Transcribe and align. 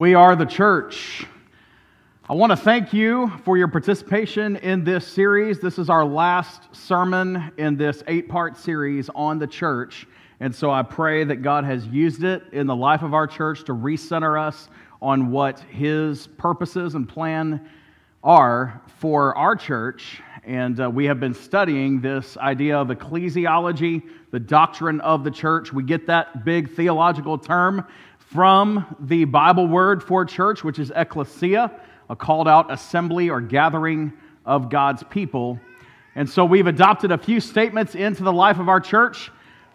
We 0.00 0.14
are 0.14 0.36
the 0.36 0.46
church. 0.46 1.26
I 2.30 2.32
want 2.34 2.50
to 2.50 2.56
thank 2.56 2.92
you 2.92 3.32
for 3.44 3.58
your 3.58 3.66
participation 3.66 4.54
in 4.54 4.84
this 4.84 5.04
series. 5.04 5.58
This 5.58 5.76
is 5.76 5.90
our 5.90 6.04
last 6.04 6.72
sermon 6.72 7.50
in 7.56 7.76
this 7.76 8.04
eight 8.06 8.28
part 8.28 8.56
series 8.56 9.10
on 9.12 9.40
the 9.40 9.46
church. 9.48 10.06
And 10.38 10.54
so 10.54 10.70
I 10.70 10.84
pray 10.84 11.24
that 11.24 11.42
God 11.42 11.64
has 11.64 11.84
used 11.88 12.22
it 12.22 12.44
in 12.52 12.68
the 12.68 12.76
life 12.76 13.02
of 13.02 13.12
our 13.12 13.26
church 13.26 13.64
to 13.64 13.72
recenter 13.72 14.40
us 14.40 14.68
on 15.02 15.32
what 15.32 15.58
His 15.58 16.28
purposes 16.28 16.94
and 16.94 17.08
plan 17.08 17.68
are 18.22 18.80
for 19.00 19.36
our 19.36 19.56
church. 19.56 20.22
And 20.44 20.80
uh, 20.80 20.88
we 20.88 21.06
have 21.06 21.18
been 21.18 21.34
studying 21.34 22.00
this 22.00 22.36
idea 22.36 22.78
of 22.78 22.86
ecclesiology, 22.86 24.08
the 24.30 24.38
doctrine 24.38 25.00
of 25.00 25.24
the 25.24 25.30
church. 25.32 25.72
We 25.72 25.82
get 25.82 26.06
that 26.06 26.44
big 26.44 26.72
theological 26.76 27.36
term 27.36 27.84
from 28.32 28.96
the 29.00 29.24
Bible 29.24 29.66
word 29.66 30.02
for 30.02 30.24
church, 30.24 30.62
which 30.62 30.78
is 30.78 30.92
ecclesia, 30.94 31.72
a 32.10 32.16
called 32.16 32.46
out 32.46 32.70
assembly 32.70 33.30
or 33.30 33.40
gathering 33.40 34.12
of 34.44 34.68
God's 34.68 35.02
people. 35.04 35.58
And 36.14 36.28
so 36.28 36.44
we've 36.44 36.66
adopted 36.66 37.10
a 37.10 37.16
few 37.16 37.40
statements 37.40 37.94
into 37.94 38.22
the 38.22 38.32
life 38.32 38.58
of 38.58 38.68
our 38.68 38.80
church. 38.80 39.30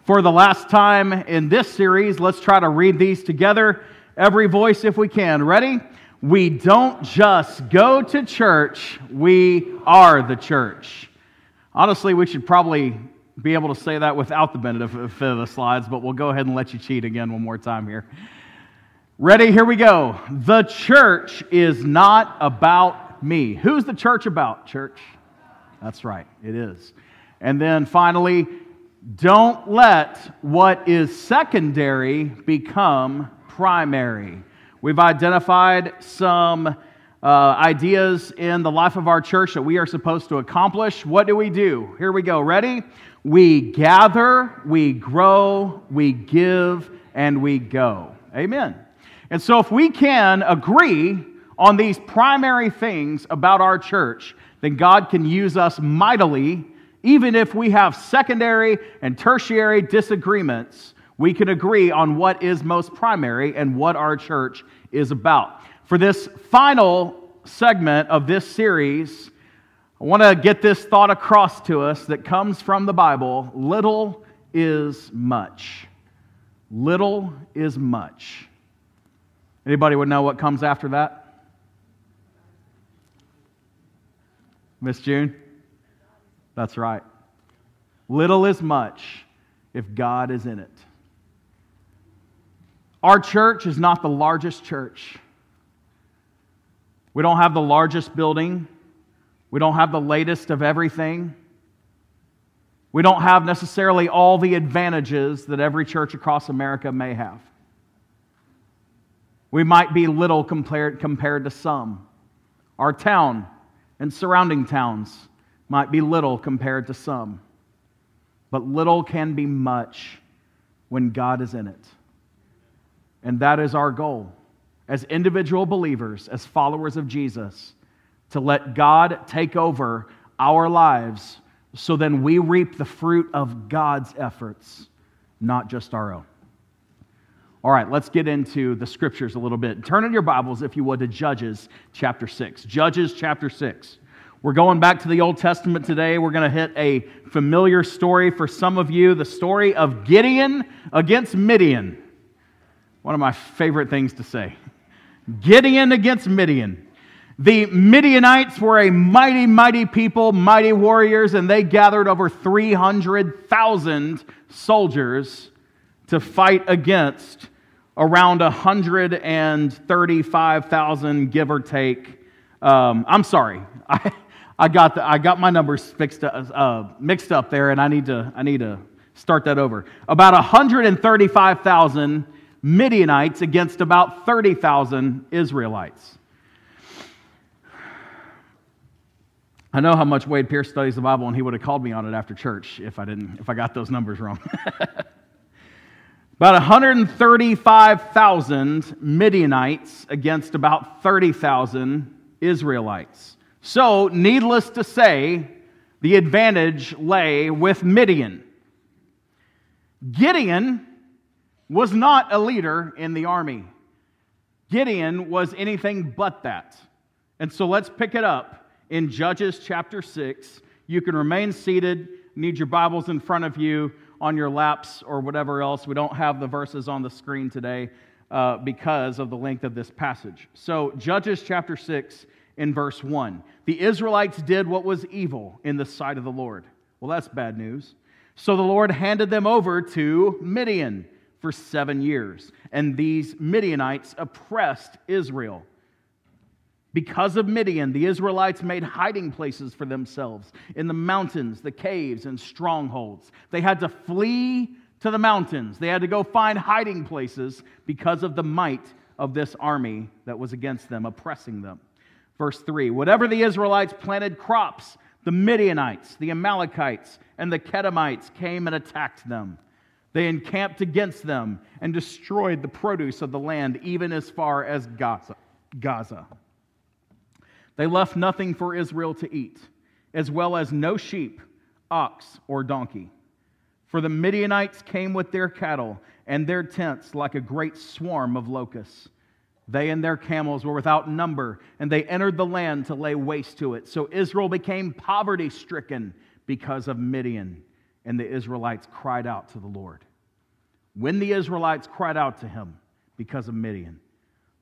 For 0.05 0.21
the 0.21 0.31
last 0.31 0.69
time 0.69 1.13
in 1.13 1.49
this 1.49 1.71
series, 1.71 2.19
let's 2.19 2.39
try 2.39 2.59
to 2.59 2.69
read 2.69 2.99
these 2.99 3.23
together, 3.23 3.85
every 4.17 4.47
voice 4.47 4.83
if 4.83 4.97
we 4.97 5.07
can. 5.07 5.41
Ready? 5.41 5.79
We 6.21 6.49
don't 6.49 7.03
just 7.03 7.69
go 7.69 8.01
to 8.01 8.23
church, 8.23 8.99
we 9.11 9.73
are 9.85 10.21
the 10.21 10.35
church. 10.35 11.09
Honestly, 11.73 12.13
we 12.13 12.27
should 12.27 12.45
probably 12.45 12.99
be 13.41 13.55
able 13.55 13.73
to 13.73 13.81
say 13.81 13.97
that 13.97 14.15
without 14.15 14.53
the 14.53 14.59
benefit 14.59 14.95
of 14.95 15.37
the 15.37 15.45
slides, 15.47 15.87
but 15.87 16.03
we'll 16.03 16.13
go 16.13 16.29
ahead 16.29 16.45
and 16.45 16.55
let 16.55 16.71
you 16.71 16.77
cheat 16.77 17.03
again 17.03 17.31
one 17.31 17.41
more 17.41 17.57
time 17.57 17.87
here. 17.87 18.05
Ready? 19.19 19.51
Here 19.51 19.63
we 19.63 19.75
go. 19.75 20.19
The 20.27 20.63
church 20.63 21.43
is 21.51 21.85
not 21.85 22.35
about 22.41 23.21
me. 23.21 23.53
Who's 23.53 23.85
the 23.85 23.93
church 23.93 24.25
about, 24.25 24.65
church? 24.65 24.99
That's 25.83 26.03
right, 26.03 26.25
it 26.43 26.55
is. 26.55 26.93
And 27.39 27.61
then 27.61 27.85
finally, 27.85 28.47
don't 29.15 29.69
let 29.69 30.17
what 30.41 30.89
is 30.89 31.15
secondary 31.15 32.23
become 32.23 33.29
primary. 33.47 34.41
We've 34.81 34.97
identified 34.97 35.93
some 35.99 36.65
uh, 36.65 36.75
ideas 37.23 38.31
in 38.35 38.63
the 38.63 38.71
life 38.71 38.95
of 38.95 39.07
our 39.07 39.21
church 39.21 39.53
that 39.53 39.61
we 39.61 39.77
are 39.77 39.85
supposed 39.85 40.27
to 40.29 40.39
accomplish. 40.39 41.05
What 41.05 41.27
do 41.27 41.35
we 41.35 41.51
do? 41.51 41.95
Here 41.99 42.11
we 42.11 42.23
go. 42.23 42.41
Ready? 42.41 42.81
We 43.23 43.61
gather, 43.61 44.59
we 44.65 44.91
grow, 44.91 45.83
we 45.91 46.13
give, 46.13 46.89
and 47.13 47.43
we 47.43 47.59
go. 47.59 48.15
Amen. 48.35 48.82
And 49.33 49.41
so, 49.41 49.57
if 49.57 49.71
we 49.71 49.89
can 49.89 50.43
agree 50.43 51.17
on 51.57 51.75
these 51.75 51.97
primary 51.97 52.69
things 52.69 53.25
about 53.31 53.61
our 53.61 53.79
church, 53.79 54.35
then 54.61 54.75
God 54.75 55.09
can 55.09 55.25
use 55.25 55.57
us 55.57 55.79
mightily, 55.79 56.63
even 57.01 57.33
if 57.33 57.55
we 57.55 57.71
have 57.71 57.95
secondary 57.95 58.77
and 59.01 59.17
tertiary 59.17 59.81
disagreements. 59.81 60.93
We 61.17 61.33
can 61.33 61.49
agree 61.49 61.89
on 61.89 62.15
what 62.15 62.43
is 62.43 62.63
most 62.63 62.93
primary 62.93 63.55
and 63.55 63.75
what 63.75 63.95
our 63.95 64.15
church 64.17 64.63
is 64.91 65.09
about. 65.09 65.61
For 65.85 65.97
this 65.97 66.29
final 66.51 67.19
segment 67.43 68.09
of 68.09 68.27
this 68.27 68.47
series, 68.47 69.31
I 69.99 70.03
want 70.03 70.21
to 70.21 70.35
get 70.35 70.61
this 70.61 70.85
thought 70.85 71.09
across 71.09 71.59
to 71.61 71.81
us 71.81 72.05
that 72.05 72.23
comes 72.23 72.61
from 72.61 72.85
the 72.85 72.93
Bible 72.93 73.51
little 73.55 74.23
is 74.53 75.09
much. 75.11 75.87
Little 76.69 77.33
is 77.55 77.79
much. 77.79 78.47
Anybody 79.65 79.95
would 79.95 80.09
know 80.09 80.21
what 80.21 80.37
comes 80.37 80.63
after 80.63 80.89
that? 80.89 81.19
Miss 84.81 84.99
June? 84.99 85.35
That's 86.55 86.77
right. 86.77 87.01
Little 88.09 88.45
is 88.45 88.61
much 88.61 89.25
if 89.73 89.85
God 89.95 90.29
is 90.29 90.45
in 90.45 90.59
it. 90.59 90.71
Our 93.01 93.19
church 93.19 93.65
is 93.65 93.77
not 93.77 94.01
the 94.01 94.09
largest 94.09 94.63
church. 94.63 95.17
We 97.13 97.23
don't 97.23 97.37
have 97.37 97.53
the 97.53 97.61
largest 97.61 98.15
building. 98.15 98.67
We 99.51 99.59
don't 99.59 99.75
have 99.75 99.91
the 99.91 100.01
latest 100.01 100.49
of 100.49 100.61
everything. 100.61 101.35
We 102.91 103.01
don't 103.01 103.21
have 103.21 103.45
necessarily 103.45 104.09
all 104.09 104.37
the 104.37 104.55
advantages 104.55 105.45
that 105.47 105.59
every 105.59 105.85
church 105.85 106.13
across 106.13 106.49
America 106.49 106.91
may 106.91 107.13
have. 107.13 107.39
We 109.53 109.63
might 109.63 109.93
be 109.93 110.07
little 110.07 110.43
compared, 110.43 110.99
compared 110.99 111.43
to 111.43 111.51
some. 111.51 112.07
Our 112.79 112.91
town 112.91 113.45
and 113.99 114.11
surrounding 114.11 114.65
towns 114.65 115.15
might 115.69 115.91
be 115.91 116.01
little 116.01 116.39
compared 116.39 116.87
to 116.87 116.95
some. 116.95 117.39
But 118.49 118.65
little 118.65 119.03
can 119.03 119.35
be 119.35 119.45
much 119.45 120.17
when 120.89 121.11
God 121.11 121.39
is 121.39 121.53
in 121.53 121.67
it. 121.67 121.85
And 123.21 123.41
that 123.41 123.59
is 123.59 123.75
our 123.75 123.91
goal 123.91 124.33
as 124.87 125.03
individual 125.03 125.67
believers, 125.67 126.27
as 126.29 126.43
followers 126.47 126.97
of 126.97 127.07
Jesus, 127.07 127.73
to 128.31 128.39
let 128.39 128.73
God 128.73 129.27
take 129.27 129.55
over 129.55 130.07
our 130.39 130.67
lives 130.67 131.37
so 131.75 131.95
then 131.95 132.23
we 132.23 132.39
reap 132.39 132.75
the 132.79 132.85
fruit 132.85 133.29
of 133.35 133.69
God's 133.69 134.15
efforts, 134.17 134.87
not 135.39 135.67
just 135.69 135.93
our 135.93 136.11
own. 136.11 136.25
All 137.65 137.71
right, 137.71 137.89
let's 137.89 138.09
get 138.09 138.27
into 138.27 138.75
the 138.75 138.85
scriptures 138.85 139.35
a 139.35 139.39
little 139.39 139.57
bit. 139.57 139.85
Turn 139.85 140.03
in 140.03 140.11
your 140.11 140.21
Bibles, 140.21 140.63
if 140.63 140.75
you 140.75 140.83
would, 140.83 140.99
to 140.99 141.07
Judges 141.07 141.69
chapter 141.93 142.27
6. 142.27 142.65
Judges 142.65 143.13
chapter 143.13 143.49
6. 143.49 143.99
We're 144.41 144.51
going 144.51 144.81
back 144.81 145.01
to 145.03 145.07
the 145.07 145.21
Old 145.21 145.37
Testament 145.37 145.85
today. 145.85 146.17
We're 146.17 146.31
going 146.31 146.43
to 146.43 146.49
hit 146.49 146.73
a 146.75 147.07
familiar 147.29 147.81
story 147.81 148.31
for 148.31 148.49
some 148.49 148.77
of 148.77 148.91
you 148.91 149.15
the 149.15 149.23
story 149.23 149.73
of 149.75 150.03
Gideon 150.03 150.65
against 150.91 151.37
Midian. 151.37 152.03
One 153.01 153.15
of 153.15 153.21
my 153.21 153.31
favorite 153.31 153.89
things 153.89 154.11
to 154.15 154.23
say 154.23 154.57
Gideon 155.39 155.93
against 155.93 156.27
Midian. 156.27 156.85
The 157.39 157.67
Midianites 157.67 158.59
were 158.59 158.79
a 158.79 158.89
mighty, 158.91 159.47
mighty 159.47 159.85
people, 159.85 160.33
mighty 160.33 160.73
warriors, 160.73 161.33
and 161.33 161.49
they 161.49 161.63
gathered 161.63 162.09
over 162.09 162.29
300,000 162.29 164.25
soldiers 164.49 165.49
to 166.07 166.19
fight 166.19 166.65
against 166.67 167.47
around 167.97 168.39
135,000, 168.39 171.31
give 171.31 171.51
or 171.51 171.59
take. 171.59 172.21
Um, 172.61 173.03
I'm 173.07 173.23
sorry. 173.23 173.61
I, 173.87 174.11
I, 174.59 174.67
got 174.67 174.95
the, 174.95 175.05
I 175.05 175.17
got 175.17 175.39
my 175.39 175.49
numbers 175.49 175.83
fixed, 175.83 176.23
uh, 176.23 176.89
mixed 176.99 177.31
up 177.31 177.49
there, 177.49 177.71
and 177.71 177.81
I 177.81 177.87
need, 177.87 178.05
to, 178.07 178.33
I 178.35 178.43
need 178.43 178.59
to 178.59 178.79
start 179.13 179.45
that 179.45 179.57
over. 179.57 179.85
About 180.07 180.33
135,000 180.33 182.25
Midianites 182.61 183.41
against 183.41 183.81
about 183.81 184.25
30,000 184.25 185.25
Israelites. 185.31 186.17
I 189.75 189.79
know 189.79 189.95
how 189.95 190.05
much 190.05 190.27
Wade 190.27 190.49
Pierce 190.49 190.69
studies 190.69 190.93
the 190.95 191.01
Bible, 191.01 191.27
and 191.27 191.35
he 191.35 191.41
would 191.41 191.53
have 191.53 191.63
called 191.63 191.83
me 191.83 191.91
on 191.91 192.07
it 192.07 192.15
after 192.15 192.35
church 192.35 192.79
if 192.79 192.99
I 192.99 193.05
didn't, 193.05 193.39
if 193.39 193.49
I 193.49 193.55
got 193.55 193.73
those 193.73 193.89
numbers 193.89 194.19
wrong. 194.19 194.39
About 196.43 196.55
135,000 196.55 199.01
Midianites 199.01 200.05
against 200.09 200.55
about 200.55 201.01
30,000 201.01 202.13
Israelites. 202.41 203.37
So, 203.61 204.09
needless 204.09 204.69
to 204.71 204.83
say, 204.83 205.47
the 206.01 206.17
advantage 206.17 206.97
lay 206.97 207.49
with 207.49 207.85
Midian. 207.85 208.43
Gideon 210.11 210.85
was 211.69 211.93
not 211.93 212.33
a 212.33 212.39
leader 212.39 212.93
in 212.97 213.13
the 213.13 213.23
army. 213.23 213.63
Gideon 214.69 215.29
was 215.29 215.53
anything 215.57 216.11
but 216.11 216.43
that. 216.43 216.75
And 217.39 217.53
so 217.53 217.67
let's 217.67 217.89
pick 217.89 218.15
it 218.15 218.25
up 218.25 218.69
in 218.89 219.09
Judges 219.09 219.59
chapter 219.59 220.01
6. 220.01 220.59
You 220.87 221.01
can 221.01 221.15
remain 221.15 221.53
seated, 221.53 222.09
need 222.35 222.57
your 222.57 222.65
Bibles 222.65 223.07
in 223.07 223.21
front 223.21 223.45
of 223.45 223.55
you 223.55 223.93
on 224.23 224.37
your 224.37 224.49
laps 224.49 225.03
or 225.05 225.19
whatever 225.19 225.61
else. 225.61 225.85
We 225.85 225.93
don't 225.93 226.15
have 226.15 226.39
the 226.39 226.47
verses 226.47 226.87
on 226.87 227.01
the 227.01 227.09
screen 227.09 227.49
today 227.49 227.89
uh, 228.31 228.55
because 228.55 229.19
of 229.19 229.29
the 229.29 229.35
length 229.35 229.65
of 229.65 229.75
this 229.75 229.91
passage. 229.91 230.47
So, 230.53 230.93
Judges 230.97 231.43
chapter 231.43 231.75
6 231.75 232.25
in 232.55 232.73
verse 232.73 233.03
1. 233.03 233.43
The 233.65 233.81
Israelites 233.81 234.41
did 234.41 234.65
what 234.65 234.85
was 234.85 235.05
evil 235.07 235.59
in 235.65 235.75
the 235.75 235.83
sight 235.83 236.17
of 236.17 236.23
the 236.23 236.31
Lord. 236.31 236.63
Well, 237.01 237.09
that's 237.09 237.27
bad 237.27 237.57
news. 237.57 237.95
So 238.35 238.55
the 238.55 238.63
Lord 238.63 238.91
handed 238.91 239.29
them 239.29 239.45
over 239.45 239.81
to 239.81 240.39
Midian 240.41 241.05
for 241.41 241.51
seven 241.51 242.01
years, 242.01 242.53
and 242.71 242.95
these 242.95 243.35
Midianites 243.37 244.15
oppressed 244.17 244.97
Israel. 245.09 245.65
Because 246.93 247.37
of 247.37 247.47
Midian, 247.47 247.91
the 247.91 248.05
Israelites 248.05 248.61
made 248.61 248.83
hiding 248.83 249.31
places 249.31 249.73
for 249.73 249.85
themselves 249.85 250.51
in 250.75 250.87
the 250.87 250.93
mountains, 250.93 251.61
the 251.61 251.71
caves, 251.71 252.25
and 252.25 252.39
strongholds. 252.39 253.31
They 253.49 253.61
had 253.61 253.79
to 253.79 253.89
flee 253.89 254.75
to 254.99 255.09
the 255.09 255.17
mountains. 255.17 255.79
They 255.79 255.87
had 255.87 256.01
to 256.01 256.07
go 256.07 256.23
find 256.23 256.57
hiding 256.57 257.05
places 257.05 257.63
because 257.87 258.21
of 258.21 258.35
the 258.35 258.43
might 258.43 258.85
of 259.17 259.33
this 259.33 259.55
army 259.59 260.09
that 260.25 260.37
was 260.37 260.53
against 260.53 260.87
them, 260.87 261.05
oppressing 261.05 261.61
them. 261.61 261.79
Verse 262.37 262.59
3 262.59 262.91
Whatever 262.91 263.27
the 263.27 263.41
Israelites 263.41 263.93
planted 263.99 264.37
crops, 264.37 264.97
the 265.23 265.31
Midianites, 265.31 266.15
the 266.17 266.31
Amalekites, 266.31 267.17
and 267.39 267.51
the 267.51 267.59
Qedemites 267.59 268.33
came 268.35 268.67
and 268.67 268.75
attacked 268.75 269.27
them. 269.27 269.57
They 270.13 270.27
encamped 270.27 270.81
against 270.81 271.25
them 271.25 271.59
and 271.81 271.91
destroyed 271.91 272.61
the 272.61 272.67
produce 272.67 273.23
of 273.23 273.31
the 273.31 273.39
land, 273.39 273.79
even 273.81 274.11
as 274.11 274.29
far 274.29 274.63
as 274.63 274.85
Gaza. 274.85 275.35
Gaza. 275.79 276.27
They 277.75 277.87
left 277.87 278.15
nothing 278.15 278.53
for 278.53 278.75
Israel 278.75 279.13
to 279.15 279.33
eat, 279.33 279.59
as 280.13 280.29
well 280.29 280.55
as 280.55 280.71
no 280.71 280.97
sheep, 280.97 281.41
ox, 281.89 282.39
or 282.47 282.63
donkey. 282.63 283.09
For 283.87 284.01
the 284.01 284.09
Midianites 284.09 284.81
came 284.81 285.13
with 285.13 285.31
their 285.31 285.49
cattle 285.49 285.99
and 286.25 286.47
their 286.47 286.63
tents 286.63 287.13
like 287.13 287.35
a 287.35 287.41
great 287.41 287.77
swarm 287.77 288.35
of 288.35 288.47
locusts. 288.47 289.09
They 289.67 289.89
and 289.89 290.03
their 290.03 290.17
camels 290.17 290.65
were 290.65 290.73
without 290.73 291.09
number, 291.09 291.59
and 291.79 291.91
they 291.91 292.03
entered 292.03 292.37
the 292.37 292.45
land 292.45 292.87
to 292.87 292.95
lay 292.95 293.15
waste 293.15 293.59
to 293.59 293.75
it. 293.75 293.87
So 293.87 294.09
Israel 294.11 294.49
became 294.49 294.93
poverty 294.93 295.49
stricken 295.49 296.13
because 296.45 296.87
of 296.87 296.97
Midian, 296.97 297.63
and 298.05 298.19
the 298.19 298.27
Israelites 298.27 298.87
cried 298.91 299.25
out 299.25 299.49
to 299.49 299.59
the 299.59 299.67
Lord. 299.67 300.03
When 300.95 301.19
the 301.19 301.31
Israelites 301.31 301.87
cried 301.87 302.17
out 302.17 302.41
to 302.41 302.47
him 302.47 302.77
because 303.15 303.47
of 303.47 303.55
Midian, 303.55 303.99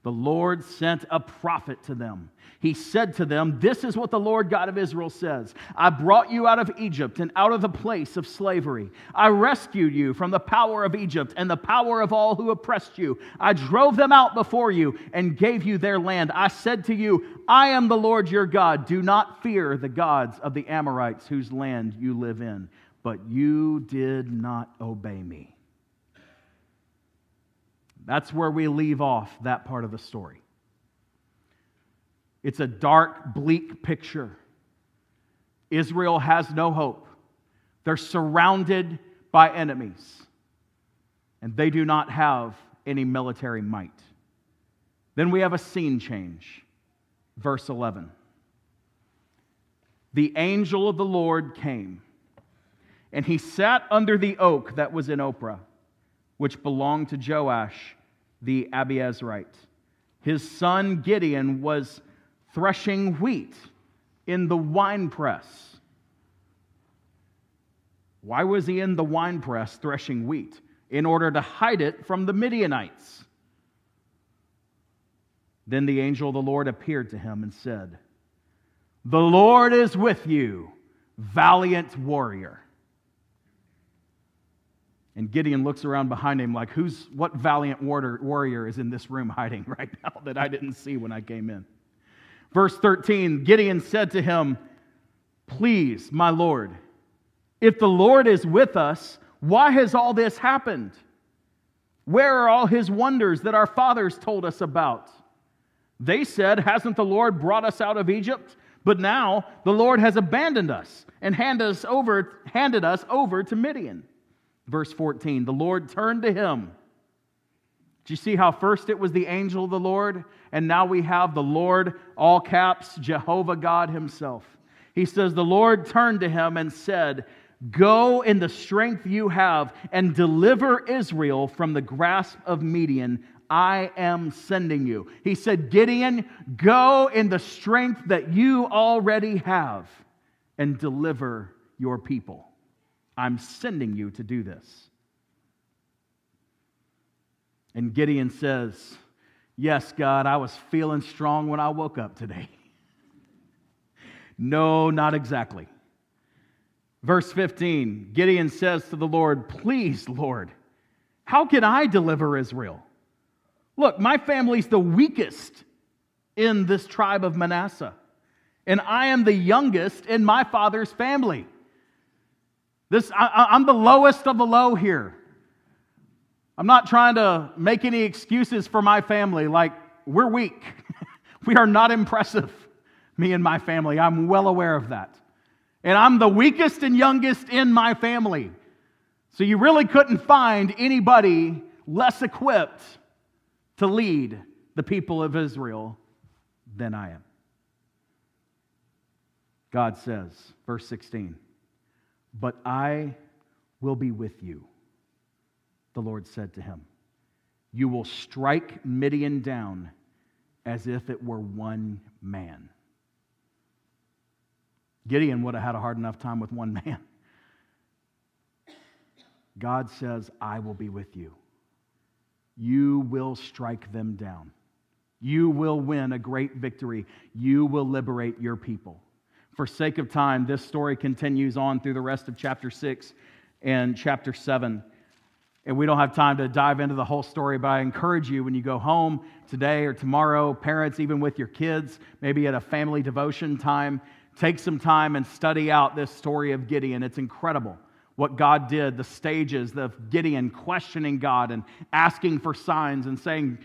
the 0.04 0.12
Lord 0.12 0.64
sent 0.64 1.06
a 1.12 1.20
prophet 1.20 1.84
to 1.84 1.94
them. 1.94 2.32
He 2.60 2.74
said 2.74 3.16
to 3.16 3.26
them, 3.26 3.60
This 3.60 3.84
is 3.84 3.96
what 3.96 4.10
the 4.10 4.20
Lord 4.20 4.50
God 4.50 4.68
of 4.68 4.78
Israel 4.78 5.10
says 5.10 5.54
I 5.76 5.90
brought 5.90 6.32
you 6.32 6.48
out 6.48 6.60
of 6.60 6.72
Egypt 6.80 7.20
and 7.20 7.32
out 7.36 7.52
of 7.52 7.62
the 7.62 7.70
place 7.70 8.18
of 8.18 8.28
slavery. 8.28 8.90
I 9.14 9.28
rescued 9.28 9.94
you 9.94 10.14
from 10.14 10.32
the 10.32 10.40
power 10.40 10.84
of 10.84 10.96
Egypt 10.96 11.34
and 11.38 11.50
the 11.50 11.58
power 11.58 12.02
of 12.02 12.14
all 12.14 12.36
who 12.36 12.50
oppressed 12.50 12.98
you. 12.98 13.20
I 13.40 13.54
drove 13.54 13.96
them 13.96 14.12
out 14.12 14.34
before 14.34 14.72
you 14.72 14.98
and 15.14 15.38
gave 15.38 15.64
you 15.64 15.78
their 15.78 16.00
land. 16.00 16.32
I 16.34 16.48
said 16.48 16.86
to 16.86 16.96
you, 16.96 17.44
I 17.48 17.70
am 17.70 17.88
the 17.88 17.98
Lord 17.98 18.30
your 18.30 18.48
God. 18.48 18.86
Do 18.88 19.02
not 19.04 19.44
fear 19.44 19.78
the 19.78 19.90
gods 19.90 20.40
of 20.40 20.54
the 20.56 20.68
Amorites 20.68 21.28
whose 21.28 21.52
land 21.52 21.96
you 22.00 22.18
live 22.18 22.42
in. 22.42 22.70
But 23.04 23.20
you 23.28 23.82
did 23.82 24.32
not 24.32 24.70
obey 24.80 25.22
me. 25.22 25.56
That's 28.06 28.34
where 28.34 28.52
we 28.52 28.68
leave 28.68 29.02
off 29.02 29.32
that 29.44 29.66
part 29.66 29.84
of 29.84 29.92
the 29.92 29.98
story. 29.98 30.42
It's 32.44 32.60
a 32.60 32.68
dark, 32.68 33.34
bleak 33.34 33.84
picture. 33.84 34.36
Israel 35.70 36.20
has 36.20 36.50
no 36.52 36.72
hope. 36.72 37.08
They're 37.84 37.98
surrounded 37.98 39.00
by 39.32 39.54
enemies, 39.54 40.24
and 41.42 41.56
they 41.56 41.70
do 41.70 41.86
not 41.86 42.10
have 42.10 42.56
any 42.86 43.06
military 43.06 43.62
might. 43.62 43.92
Then 45.16 45.30
we 45.30 45.42
have 45.42 45.54
a 45.54 45.58
scene 45.58 46.00
change. 46.00 46.66
Verse 47.38 47.70
11. 47.70 48.12
The 50.14 50.34
angel 50.36 50.90
of 50.90 50.98
the 50.98 51.06
Lord 51.06 51.56
came, 51.56 52.02
and 53.14 53.26
he 53.26 53.38
sat 53.38 53.84
under 53.90 54.18
the 54.18 54.38
oak 54.38 54.76
that 54.76 54.92
was 54.92 55.10
in 55.10 55.20
Ophrah 55.20 55.60
which 56.42 56.64
belonged 56.64 57.08
to 57.08 57.18
Joash 57.18 57.96
the 58.42 58.68
Abiezrite. 58.74 59.46
His 60.22 60.50
son 60.50 61.04
Gideon 61.04 61.62
was 61.62 62.02
threshing 62.56 63.14
wheat 63.20 63.54
in 64.26 64.48
the 64.48 64.58
winepress. 64.58 65.46
Why 68.22 68.44
was 68.44 68.66
he 68.66 68.80
in 68.80 68.96
the 68.96 69.04
winepress 69.04 69.76
threshing 69.76 70.26
wheat? 70.26 70.60
In 70.90 71.06
order 71.06 71.30
to 71.30 71.42
hide 71.42 71.80
it 71.80 72.08
from 72.08 72.26
the 72.26 72.34
Midianites. 72.34 73.24
Then 75.68 75.86
the 75.86 76.02
angel 76.02 76.30
of 76.30 76.34
the 76.34 76.42
Lord 76.42 76.68
appeared 76.68 77.12
to 77.12 77.20
him 77.20 77.44
and 77.44 77.54
said, 77.54 78.00
The 79.06 79.20
Lord 79.20 79.74
is 79.74 79.96
with 79.96 80.26
you, 80.26 80.72
valiant 81.20 81.96
warrior. 82.00 82.62
And 85.16 85.30
Gideon 85.30 85.64
looks 85.64 85.84
around 85.84 86.10
behind 86.10 86.40
him 86.40 86.54
like, 86.54 86.70
who's, 86.70 87.08
what 87.14 87.36
valiant 87.36 87.82
warrior 87.82 88.68
is 88.68 88.78
in 88.78 88.90
this 88.90 89.10
room 89.10 89.28
hiding 89.30 89.66
right 89.80 89.90
now 90.04 90.22
that 90.24 90.38
I 90.38 90.48
didn't 90.48 90.74
see 90.74 90.98
when 90.98 91.12
I 91.12 91.22
came 91.22 91.50
in? 91.50 91.66
Verse 92.54 92.78
13 92.78 93.44
Gideon 93.44 93.80
said 93.80 94.12
to 94.12 94.22
him, 94.22 94.58
Please, 95.48 96.12
my 96.12 96.30
Lord, 96.30 96.72
if 97.60 97.78
the 97.78 97.88
Lord 97.88 98.28
is 98.28 98.46
with 98.46 98.78
us, 98.78 99.20
why 99.42 99.72
has 99.72 99.94
all 99.94 100.14
this 100.14 100.38
happened? 100.38 100.92
Where 102.06 102.40
are 102.40 102.50
all 102.50 102.66
his 102.66 102.90
wonders 102.90 103.42
that 103.42 103.56
our 103.56 103.68
fathers 103.68 104.18
told 104.18 104.46
us 104.46 104.62
about? 104.62 105.10
They 106.00 106.24
said, 106.24 106.60
Hasn't 106.60 106.96
the 106.96 107.06
Lord 107.06 107.40
brought 107.40 107.66
us 107.66 107.82
out 107.82 107.98
of 107.98 108.10
Egypt? 108.10 108.56
But 108.84 109.00
now 109.00 109.46
the 109.64 109.72
Lord 109.72 110.00
has 110.00 110.16
abandoned 110.16 110.72
us 110.72 111.06
and 111.22 111.36
handed 111.36 111.68
us 111.68 111.86
over, 111.86 112.40
handed 112.46 112.84
us 112.84 113.06
over 113.10 113.44
to 113.44 113.56
Midian. 113.56 114.04
Verse 114.68 114.92
14 114.94 115.46
The 115.46 115.54
Lord 115.54 115.90
turned 115.90 116.24
to 116.24 116.34
him. 116.34 116.72
Do 118.06 118.14
you 118.14 118.18
see 118.18 118.36
how 118.36 118.52
first 118.52 118.90
it 118.90 118.98
was 118.98 119.12
the 119.12 119.28
angel 119.28 119.64
of 119.64 119.70
the 119.70 119.80
Lord, 119.80 120.26
and 120.52 120.68
now 120.68 120.86
we 120.86 121.04
have 121.04 121.36
the 121.36 121.44
Lord, 121.44 122.00
all 122.18 122.40
caps, 122.40 122.96
Jehovah 122.96 123.56
God 123.56 123.90
Himself? 123.90 124.44
He 124.94 125.06
says, 125.06 125.34
The 125.34 125.44
Lord 125.44 125.86
turned 125.86 126.22
to 126.22 126.30
him 126.30 126.58
and 126.58 126.74
said, 126.74 127.26
Go 127.70 128.22
in 128.22 128.40
the 128.40 128.50
strength 128.50 129.06
you 129.06 129.30
have 129.30 129.74
and 129.92 130.16
deliver 130.16 130.80
Israel 130.80 131.48
from 131.48 131.74
the 131.74 131.82
grasp 131.82 132.38
of 132.46 132.64
Midian. 132.64 133.24
I 133.50 133.92
am 133.98 134.32
sending 134.32 134.88
you. 134.88 135.12
He 135.24 135.36
said, 135.36 135.70
Gideon, 135.70 136.28
go 136.56 137.08
in 137.14 137.30
the 137.30 137.38
strength 137.38 138.02
that 138.08 138.34
you 138.34 138.66
already 138.66 139.38
have 139.38 139.88
and 140.58 140.80
deliver 140.80 141.54
your 141.78 142.00
people. 142.00 142.48
I'm 143.22 143.38
sending 143.38 143.96
you 143.96 144.10
to 144.12 144.24
do 144.24 144.42
this. 144.42 144.66
And 147.76 147.94
Gideon 147.94 148.32
says, 148.32 148.98
Yes, 149.56 149.94
God, 149.96 150.26
I 150.26 150.38
was 150.38 150.52
feeling 150.72 151.02
strong 151.02 151.48
when 151.48 151.60
I 151.60 151.70
woke 151.70 152.00
up 152.00 152.18
today. 152.18 152.50
no, 154.40 154.90
not 154.90 155.14
exactly. 155.14 155.68
Verse 157.04 157.32
15 157.32 158.10
Gideon 158.14 158.50
says 158.50 158.90
to 158.90 158.96
the 158.96 159.08
Lord, 159.08 159.48
Please, 159.48 160.10
Lord, 160.10 160.50
how 161.24 161.46
can 161.46 161.64
I 161.64 161.86
deliver 161.86 162.36
Israel? 162.36 162.82
Look, 163.78 164.00
my 164.00 164.18
family's 164.18 164.66
the 164.66 164.80
weakest 164.80 165.54
in 166.36 166.66
this 166.66 166.88
tribe 166.88 167.24
of 167.24 167.38
Manasseh, 167.38 167.94
and 168.66 168.82
I 168.82 169.08
am 169.08 169.26
the 169.26 169.34
youngest 169.34 170.08
in 170.08 170.26
my 170.26 170.44
father's 170.44 170.92
family. 170.92 171.46
This, 172.92 173.10
I, 173.18 173.48
I'm 173.52 173.66
the 173.66 173.74
lowest 173.74 174.28
of 174.28 174.38
the 174.38 174.46
low 174.46 174.76
here. 174.76 175.16
I'm 176.58 176.68
not 176.68 176.88
trying 176.88 177.16
to 177.16 177.50
make 177.56 177.86
any 177.86 178.02
excuses 178.02 178.68
for 178.68 178.82
my 178.82 179.00
family, 179.00 179.48
like, 179.48 179.72
we're 180.06 180.28
weak. 180.28 180.62
we 181.46 181.56
are 181.56 181.66
not 181.66 181.92
impressive, 181.92 182.52
me 183.16 183.32
and 183.32 183.42
my 183.42 183.60
family. 183.60 183.98
I'm 183.98 184.28
well 184.28 184.50
aware 184.50 184.76
of 184.76 184.90
that. 184.90 185.16
And 185.86 185.98
I'm 185.98 186.20
the 186.20 186.28
weakest 186.28 186.84
and 186.84 186.98
youngest 186.98 187.48
in 187.48 187.72
my 187.72 187.94
family. 187.94 188.52
So 189.36 189.46
you 189.46 189.58
really 189.58 189.86
couldn't 189.86 190.18
find 190.18 190.76
anybody 190.78 191.64
less 191.88 192.22
equipped 192.22 192.84
to 193.78 193.88
lead 193.88 194.38
the 194.76 194.84
people 194.84 195.24
of 195.24 195.38
Israel 195.38 195.98
than 196.76 196.94
I 196.94 197.12
am. 197.12 197.24
God 199.72 199.98
says, 199.98 200.34
verse 200.66 200.86
16. 200.90 201.38
But 202.40 202.56
I 202.66 203.16
will 203.82 203.96
be 203.96 204.12
with 204.12 204.42
you, 204.42 204.66
the 205.94 206.02
Lord 206.02 206.28
said 206.28 206.54
to 206.54 206.62
him. 206.62 206.82
You 207.74 207.88
will 207.88 208.06
strike 208.06 208.86
Midian 208.86 209.42
down 209.42 209.92
as 210.66 210.88
if 210.88 211.10
it 211.10 211.24
were 211.24 211.40
one 211.40 212.02
man. 212.22 212.70
Gideon 215.08 215.42
would 215.44 215.56
have 215.56 215.64
had 215.64 215.76
a 215.76 215.80
hard 215.80 215.98
enough 215.98 216.20
time 216.20 216.40
with 216.40 216.52
one 216.52 216.74
man. 216.86 217.00
God 219.58 219.90
says, 219.90 220.30
I 220.40 220.60
will 220.60 220.74
be 220.74 220.90
with 220.90 221.16
you. 221.16 221.34
You 222.58 223.00
will 223.00 223.36
strike 223.36 223.92
them 223.92 224.16
down. 224.16 224.52
You 225.20 225.50
will 225.50 225.80
win 225.80 226.14
a 226.14 226.20
great 226.20 226.56
victory. 226.56 227.06
You 227.34 227.66
will 227.66 227.88
liberate 227.88 228.40
your 228.40 228.56
people. 228.56 229.02
For 229.62 229.68
sake 229.68 230.00
of 230.00 230.10
time, 230.10 230.48
this 230.48 230.66
story 230.66 230.96
continues 230.96 231.56
on 231.56 231.82
through 231.82 231.94
the 231.94 232.02
rest 232.02 232.28
of 232.28 232.36
chapter 232.36 232.72
6 232.72 233.14
and 233.62 233.96
chapter 233.96 234.34
7. 234.34 234.82
And 235.68 235.78
we 235.78 235.86
don't 235.86 236.00
have 236.00 236.16
time 236.16 236.38
to 236.38 236.48
dive 236.48 236.80
into 236.80 236.96
the 236.96 237.06
whole 237.06 237.22
story, 237.22 237.60
but 237.60 237.68
I 237.68 237.82
encourage 237.82 238.28
you 238.28 238.44
when 238.44 238.56
you 238.56 238.64
go 238.64 238.80
home 238.80 239.24
today 239.52 239.86
or 239.86 239.94
tomorrow, 239.94 240.56
parents, 240.56 241.00
even 241.00 241.20
with 241.20 241.38
your 241.38 241.48
kids, 241.48 242.00
maybe 242.22 242.48
at 242.48 242.56
a 242.56 242.60
family 242.60 243.04
devotion 243.04 243.56
time, 243.56 244.02
take 244.36 244.58
some 244.58 244.80
time 244.80 245.16
and 245.16 245.28
study 245.28 245.70
out 245.70 245.96
this 245.96 246.10
story 246.10 246.54
of 246.54 246.68
Gideon. 246.68 247.04
It's 247.04 247.20
incredible 247.20 247.78
what 248.16 248.38
God 248.38 248.68
did, 248.68 248.98
the 248.98 249.04
stages 249.04 249.78
of 249.78 250.10
Gideon 250.10 250.50
questioning 250.50 251.20
God 251.20 251.52
and 251.52 251.62
asking 251.94 252.40
for 252.40 252.56
signs 252.56 253.06
and 253.06 253.20
saying, 253.20 253.60